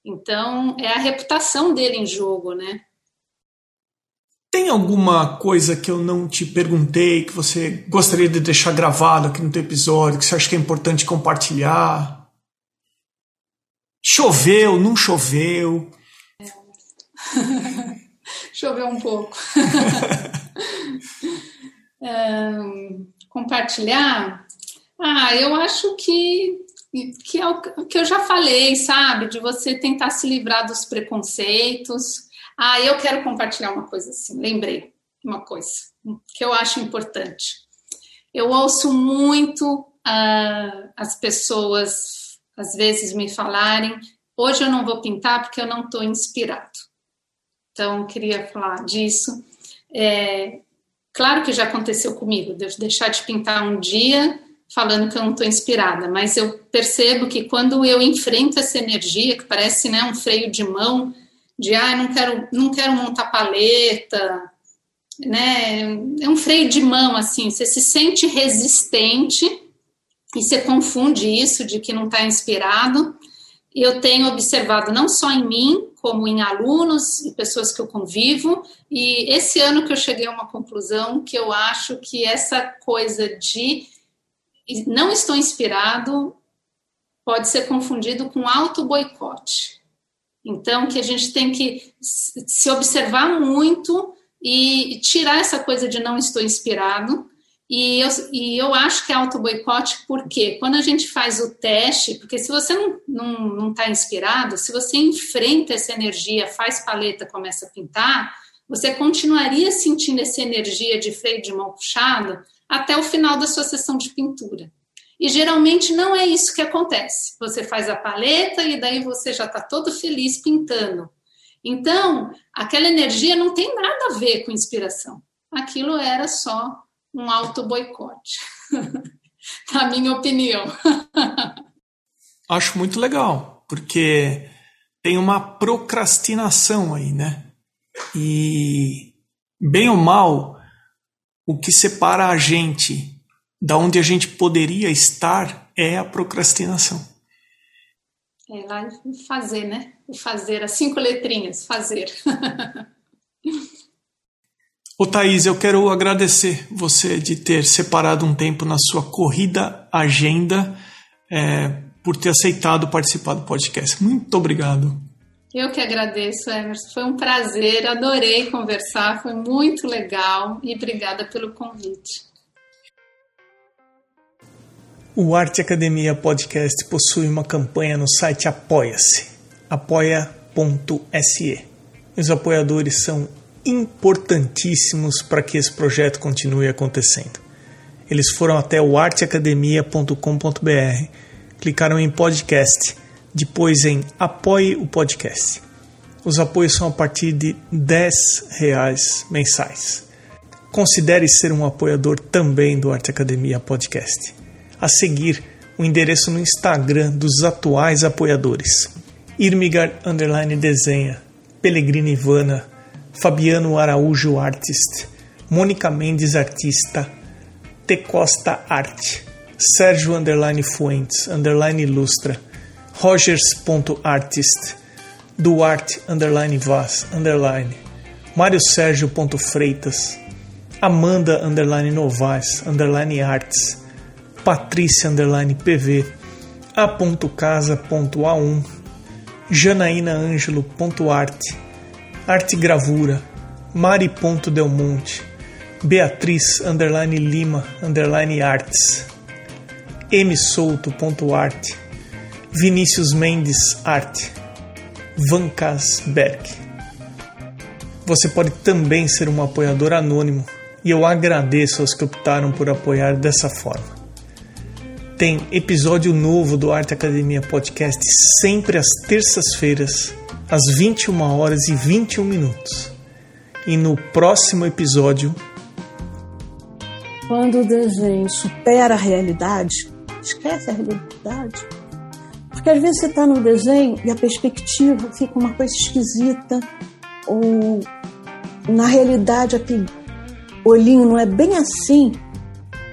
Então, 0.04 0.76
é 0.80 0.88
a 0.88 0.98
reputação 0.98 1.74
dele 1.74 1.98
em 1.98 2.06
jogo, 2.06 2.54
né? 2.54 2.80
Tem 4.50 4.68
alguma 4.68 5.36
coisa 5.36 5.76
que 5.76 5.90
eu 5.90 5.98
não 5.98 6.26
te 6.26 6.44
perguntei 6.44 7.24
que 7.24 7.32
você 7.32 7.84
gostaria 7.88 8.28
de 8.28 8.40
deixar 8.40 8.72
gravado 8.72 9.28
aqui 9.28 9.40
no 9.40 9.52
teu 9.52 9.62
episódio, 9.62 10.18
que 10.18 10.24
você 10.24 10.34
acha 10.34 10.48
que 10.48 10.56
é 10.56 10.58
importante 10.58 11.04
compartilhar? 11.04 12.19
Choveu, 14.02 14.78
não 14.78 14.96
choveu? 14.96 15.90
Choveu 18.52 18.86
um 18.86 19.00
pouco. 19.00 19.36
é, 22.02 22.50
compartilhar? 23.28 24.46
Ah, 24.98 25.34
eu 25.34 25.54
acho 25.54 25.96
que 25.96 26.58
que 27.24 27.40
é 27.40 27.46
o 27.46 27.86
que 27.86 27.98
eu 27.98 28.04
já 28.04 28.20
falei, 28.20 28.74
sabe? 28.74 29.28
De 29.28 29.38
você 29.38 29.78
tentar 29.78 30.10
se 30.10 30.28
livrar 30.28 30.66
dos 30.66 30.84
preconceitos. 30.84 32.28
Ah, 32.58 32.80
eu 32.80 32.98
quero 32.98 33.22
compartilhar 33.22 33.72
uma 33.72 33.86
coisa 33.86 34.10
assim, 34.10 34.40
lembrei 34.40 34.92
uma 35.24 35.44
coisa 35.44 35.70
que 36.34 36.44
eu 36.44 36.52
acho 36.52 36.80
importante. 36.80 37.68
Eu 38.32 38.50
ouço 38.50 38.92
muito 38.92 39.80
uh, 39.80 40.90
as 40.96 41.18
pessoas, 41.18 42.19
às 42.60 42.74
vezes, 42.74 43.12
me 43.12 43.28
falarem: 43.28 43.98
hoje 44.36 44.62
eu 44.62 44.70
não 44.70 44.84
vou 44.84 45.00
pintar 45.00 45.42
porque 45.42 45.60
eu 45.60 45.66
não 45.66 45.84
estou 45.84 46.02
inspirado. 46.02 46.78
Então, 47.72 48.06
queria 48.06 48.46
falar 48.48 48.84
disso. 48.84 49.44
É, 49.92 50.60
claro 51.12 51.42
que 51.42 51.52
já 51.52 51.64
aconteceu 51.64 52.14
comigo, 52.14 52.54
de 52.54 52.78
deixar 52.78 53.08
de 53.08 53.22
pintar 53.22 53.66
um 53.66 53.80
dia 53.80 54.38
falando 54.72 55.10
que 55.10 55.18
eu 55.18 55.22
não 55.22 55.32
estou 55.32 55.46
inspirada, 55.46 56.08
mas 56.08 56.36
eu 56.36 56.58
percebo 56.70 57.26
que 57.26 57.44
quando 57.44 57.84
eu 57.84 58.00
enfrento 58.00 58.60
essa 58.60 58.78
energia, 58.78 59.36
que 59.36 59.44
parece 59.44 59.88
né, 59.88 60.04
um 60.04 60.14
freio 60.14 60.50
de 60.50 60.62
mão, 60.62 61.12
de 61.58 61.74
ah, 61.74 61.96
não 61.96 62.14
quero, 62.14 62.48
não 62.52 62.70
quero 62.70 62.92
montar 62.92 63.26
paleta, 63.26 64.50
né? 65.18 65.82
É 66.20 66.28
um 66.28 66.36
freio 66.36 66.68
de 66.68 66.80
mão, 66.80 67.16
assim, 67.16 67.50
você 67.50 67.66
se 67.66 67.80
sente 67.80 68.26
resistente 68.26 69.69
e 70.34 70.42
você 70.42 70.60
confunde 70.60 71.28
isso 71.28 71.64
de 71.64 71.80
que 71.80 71.92
não 71.92 72.06
está 72.06 72.24
inspirado. 72.24 73.16
Eu 73.74 74.00
tenho 74.00 74.28
observado 74.28 74.92
não 74.92 75.08
só 75.08 75.30
em 75.30 75.46
mim, 75.46 75.88
como 76.00 76.26
em 76.26 76.40
alunos 76.40 77.20
e 77.20 77.32
pessoas 77.32 77.72
que 77.72 77.80
eu 77.80 77.86
convivo, 77.86 78.62
e 78.90 79.32
esse 79.32 79.60
ano 79.60 79.86
que 79.86 79.92
eu 79.92 79.96
cheguei 79.96 80.26
a 80.26 80.30
uma 80.30 80.48
conclusão 80.48 81.22
que 81.22 81.36
eu 81.36 81.52
acho 81.52 81.96
que 81.98 82.24
essa 82.24 82.60
coisa 82.84 83.28
de 83.38 83.86
não 84.86 85.10
estou 85.10 85.36
inspirado 85.36 86.34
pode 87.24 87.48
ser 87.48 87.68
confundido 87.68 88.30
com 88.30 88.48
auto-boicote. 88.48 89.80
Então, 90.44 90.86
que 90.88 90.98
a 90.98 91.02
gente 91.02 91.32
tem 91.32 91.52
que 91.52 91.94
se 92.00 92.70
observar 92.70 93.40
muito 93.40 94.14
e 94.42 94.98
tirar 95.00 95.38
essa 95.38 95.58
coisa 95.58 95.88
de 95.88 96.00
não 96.00 96.16
estou 96.16 96.42
inspirado. 96.42 97.29
E 97.70 98.00
eu, 98.00 98.08
e 98.32 98.58
eu 98.60 98.74
acho 98.74 99.06
que 99.06 99.12
é 99.12 99.14
auto-boicote 99.14 99.98
porque 100.08 100.56
quando 100.58 100.74
a 100.74 100.82
gente 100.82 101.06
faz 101.06 101.38
o 101.38 101.54
teste, 101.54 102.16
porque 102.16 102.36
se 102.36 102.48
você 102.48 102.74
não 102.74 102.88
está 102.88 103.02
não, 103.06 103.48
não 103.48 103.72
tá 103.72 103.88
inspirado, 103.88 104.58
se 104.58 104.72
você 104.72 104.96
enfrenta 104.96 105.74
essa 105.74 105.92
energia, 105.92 106.48
faz 106.48 106.84
paleta, 106.84 107.24
começa 107.24 107.66
a 107.66 107.70
pintar, 107.70 108.34
você 108.68 108.92
continuaria 108.94 109.70
sentindo 109.70 110.20
essa 110.20 110.42
energia 110.42 110.98
de 110.98 111.12
freio 111.12 111.40
de 111.40 111.52
mão 111.52 111.70
puxado 111.70 112.40
até 112.68 112.96
o 112.96 113.04
final 113.04 113.38
da 113.38 113.46
sua 113.46 113.62
sessão 113.62 113.96
de 113.96 114.10
pintura. 114.10 114.72
E 115.20 115.28
geralmente 115.28 115.92
não 115.92 116.16
é 116.16 116.26
isso 116.26 116.52
que 116.52 116.62
acontece. 116.62 117.36
Você 117.38 117.62
faz 117.62 117.88
a 117.88 117.94
paleta 117.94 118.64
e 118.64 118.80
daí 118.80 119.04
você 119.04 119.32
já 119.32 119.44
está 119.44 119.60
todo 119.60 119.92
feliz 119.92 120.42
pintando. 120.42 121.08
Então, 121.62 122.32
aquela 122.52 122.88
energia 122.88 123.36
não 123.36 123.54
tem 123.54 123.76
nada 123.76 124.06
a 124.10 124.18
ver 124.18 124.44
com 124.44 124.50
inspiração. 124.50 125.22
Aquilo 125.52 125.96
era 125.96 126.26
só 126.26 126.82
um 127.14 127.30
auto-boicote, 127.30 128.38
na 129.72 129.88
minha 129.88 130.12
opinião. 130.12 130.64
Acho 132.48 132.78
muito 132.78 132.98
legal, 132.98 133.64
porque 133.68 134.48
tem 135.02 135.16
uma 135.16 135.40
procrastinação 135.40 136.94
aí, 136.94 137.12
né? 137.12 137.52
E, 138.14 139.14
bem 139.60 139.88
ou 139.88 139.96
mal, 139.96 140.60
o 141.46 141.58
que 141.58 141.72
separa 141.72 142.28
a 142.28 142.36
gente 142.36 143.20
da 143.60 143.76
onde 143.76 143.98
a 143.98 144.02
gente 144.02 144.26
poderia 144.26 144.90
estar 144.90 145.70
é 145.76 145.98
a 145.98 146.04
procrastinação. 146.04 147.06
É 148.50 148.66
lá 148.66 148.88
fazer, 149.28 149.64
né? 149.64 149.92
O 150.08 150.16
fazer, 150.16 150.62
as 150.64 150.72
cinco 150.72 150.98
letrinhas, 150.98 151.66
fazer. 151.66 152.10
Ô 155.02 155.06
Thaís, 155.06 155.46
eu 155.46 155.56
quero 155.56 155.88
agradecer 155.88 156.66
você 156.70 157.18
de 157.18 157.34
ter 157.34 157.64
separado 157.64 158.26
um 158.26 158.34
tempo 158.34 158.66
na 158.66 158.76
sua 158.78 159.02
corrida 159.02 159.88
agenda 159.90 160.76
é, 161.32 161.74
por 162.04 162.18
ter 162.18 162.28
aceitado 162.28 162.86
participar 162.88 163.32
do 163.32 163.46
podcast. 163.46 164.04
Muito 164.04 164.36
obrigado. 164.36 165.00
Eu 165.54 165.72
que 165.72 165.80
agradeço, 165.80 166.50
Emerson. 166.50 166.90
Foi 166.92 167.04
um 167.04 167.16
prazer, 167.16 167.86
adorei 167.86 168.50
conversar, 168.50 169.22
foi 169.22 169.32
muito 169.32 169.86
legal 169.86 170.60
e 170.62 170.76
obrigada 170.76 171.24
pelo 171.24 171.54
convite. 171.54 172.20
O 175.16 175.34
Arte 175.34 175.62
Academia 175.62 176.14
Podcast 176.14 176.84
possui 176.90 177.26
uma 177.26 177.42
campanha 177.42 177.96
no 177.96 178.06
site 178.06 178.48
Apoia-se, 178.48 179.30
apoia.se. 179.70 181.64
Os 182.14 182.30
apoiadores 182.30 183.02
são 183.02 183.40
importantíssimos 183.64 185.22
para 185.22 185.42
que 185.42 185.58
esse 185.58 185.72
projeto 185.72 186.18
continue 186.18 186.68
acontecendo. 186.68 187.40
Eles 188.10 188.30
foram 188.30 188.58
até 188.58 188.80
o 188.80 188.98
arteacademia.com.br, 188.98 191.08
clicaram 191.60 191.98
em 191.98 192.10
podcast 192.10 192.96
depois 193.32 193.84
em 193.84 194.02
Apoie 194.18 194.74
o 194.74 194.86
Podcast. 194.86 195.62
Os 196.24 196.38
apoios 196.38 196.74
são 196.74 196.88
a 196.88 196.90
partir 196.90 197.32
de 197.32 197.56
R$ 197.72 198.10
reais 198.58 199.24
mensais. 199.30 200.04
Considere 200.70 201.28
ser 201.28 201.52
um 201.52 201.64
apoiador 201.64 202.18
também 202.18 202.78
do 202.78 202.92
Arte 202.92 203.10
Academia 203.10 203.58
Podcast. 203.58 204.34
A 204.80 204.88
seguir, 204.88 205.42
o 205.78 205.84
endereço 205.84 206.30
no 206.30 206.38
Instagram 206.38 207.10
dos 207.10 207.42
atuais 207.42 208.04
apoiadores. 208.04 208.88
Irmigar 209.38 209.92
Desenha, 210.58 211.22
Pellegrini 211.62 212.12
Ivana, 212.12 212.66
Fabiano 213.12 213.78
Araújo 213.78 214.38
Artist, 214.38 215.06
Mônica 215.50 215.90
Mendes 215.90 216.34
Artista, 216.34 217.08
T. 217.86 217.96
Costa 217.98 218.64
Arte, 218.68 219.24
Sérgio 219.58 220.14
Underline 220.16 220.62
Fuentes, 220.62 221.26
Underline 221.26 221.82
Ilustra, 221.82 222.38
Rogers.artist, 223.02 224.76
Duarte 225.36 226.02
underline 226.06 226.58
Vaz 226.58 227.06
underline, 227.14 227.74
Mário 228.36 228.60
Sérgio.freitas, 228.60 230.18
Amanda 230.82 231.42
underline 231.42 231.90
Novaes 231.90 232.62
underline 232.66 233.22
Arts, 233.22 233.78
Patrícia 234.44 235.08
underline 235.08 235.54
PV, 235.54 236.04
A.casa.a1, 236.76 238.64
Janaína 239.50 240.12
Ângelo.arte, 240.12 241.56
Arte 242.26 242.56
Gravura, 242.56 243.20
Mari.delmonte, 243.74 245.22
Beatriz 245.82 246.60
underline 246.60 247.16
Lima 247.16 247.64
underline 247.82 248.42
Arts, 248.42 249.06
M 250.12 250.36
Souto.arte, 250.36 251.76
Vinícius 252.52 253.12
Mendes 253.12 253.78
Arte, 253.84 254.30
Van 255.28 255.48
Kasberg. 255.48 256.50
Você 258.06 258.28
pode 258.28 258.50
também 258.50 259.06
ser 259.06 259.28
um 259.28 259.42
apoiador 259.42 259.92
anônimo 259.92 260.44
e 260.84 260.90
eu 260.90 261.06
agradeço 261.06 261.80
aos 261.80 261.94
que 261.94 262.04
optaram 262.04 262.50
por 262.52 262.68
apoiar 262.68 263.14
dessa 263.16 263.48
forma. 263.48 264.00
Tem 265.16 265.38
episódio 265.52 266.14
novo 266.14 266.56
do 266.56 266.72
Arte 266.72 266.94
Academia 266.94 267.42
Podcast 267.42 268.00
sempre 268.40 268.78
às 268.78 268.86
terças-feiras, 269.06 270.14
às 270.50 270.62
21 270.76 271.20
horas 271.20 271.68
e 271.68 271.74
21 271.74 272.24
minutos. 272.24 272.90
E 273.66 273.76
no 273.76 273.96
próximo 273.96 274.66
episódio. 274.66 275.34
Quando 277.28 277.60
o 277.60 277.64
desenho 277.64 278.28
supera 278.28 278.94
a 278.94 278.98
realidade, 278.98 279.90
esquece 280.22 280.70
a 280.70 280.72
realidade 280.72 281.80
porque 282.60 282.68
às 282.68 282.82
vezes 282.82 283.00
você 283.00 283.06
está 283.06 283.26
no 283.26 283.40
desenho 283.42 283.96
e 284.04 284.10
a 284.10 284.14
perspectiva 284.14 285.10
fica 285.12 285.38
uma 285.38 285.54
coisa 285.54 285.72
esquisita, 285.74 286.60
ou 287.26 287.80
na 288.68 288.86
realidade 288.86 289.56
aquele 289.56 289.86
olhinho 290.62 291.06
não 291.06 291.18
é 291.18 291.24
bem 291.24 291.56
assim. 291.56 292.12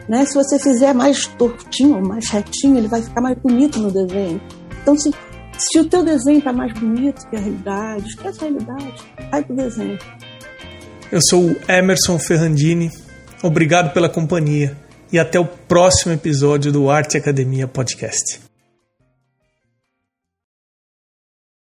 Né? 0.08 0.26
Se 0.26 0.36
você 0.36 0.58
fizer 0.58 0.94
mais 0.94 1.28
tortinho, 1.28 2.02
mais 2.02 2.30
retinho, 2.30 2.78
ele 2.78 2.88
vai 2.88 3.02
ficar 3.02 3.20
mais 3.20 3.38
bonito 3.40 3.78
no 3.80 3.92
desenho. 3.92 4.40
Então, 4.82 4.98
se 4.98 5.12
Se 5.58 5.80
o 5.80 5.86
teu 5.86 6.04
desenho 6.04 6.38
está 6.38 6.54
mais 6.54 6.72
bonito 6.74 7.28
que 7.30 7.36
a 7.36 7.40
realidade, 7.40 8.08
esquece 8.08 8.40
a 8.40 8.48
realidade, 8.48 9.04
vai 9.32 9.44
pro 9.44 9.56
desenho. 9.56 9.98
Eu 11.12 11.20
sou 11.22 11.52
o 11.52 11.58
Emerson 11.68 12.20
Ferrandini, 12.20 12.92
obrigado 13.42 13.92
pela 13.92 14.08
companhia 14.08 14.78
e 15.12 15.18
até 15.18 15.40
o 15.40 15.46
próximo 15.46 16.14
episódio 16.14 16.72
do 16.72 16.92
Arte 16.92 17.18
Academia 17.18 17.68
Podcast. 17.68 18.47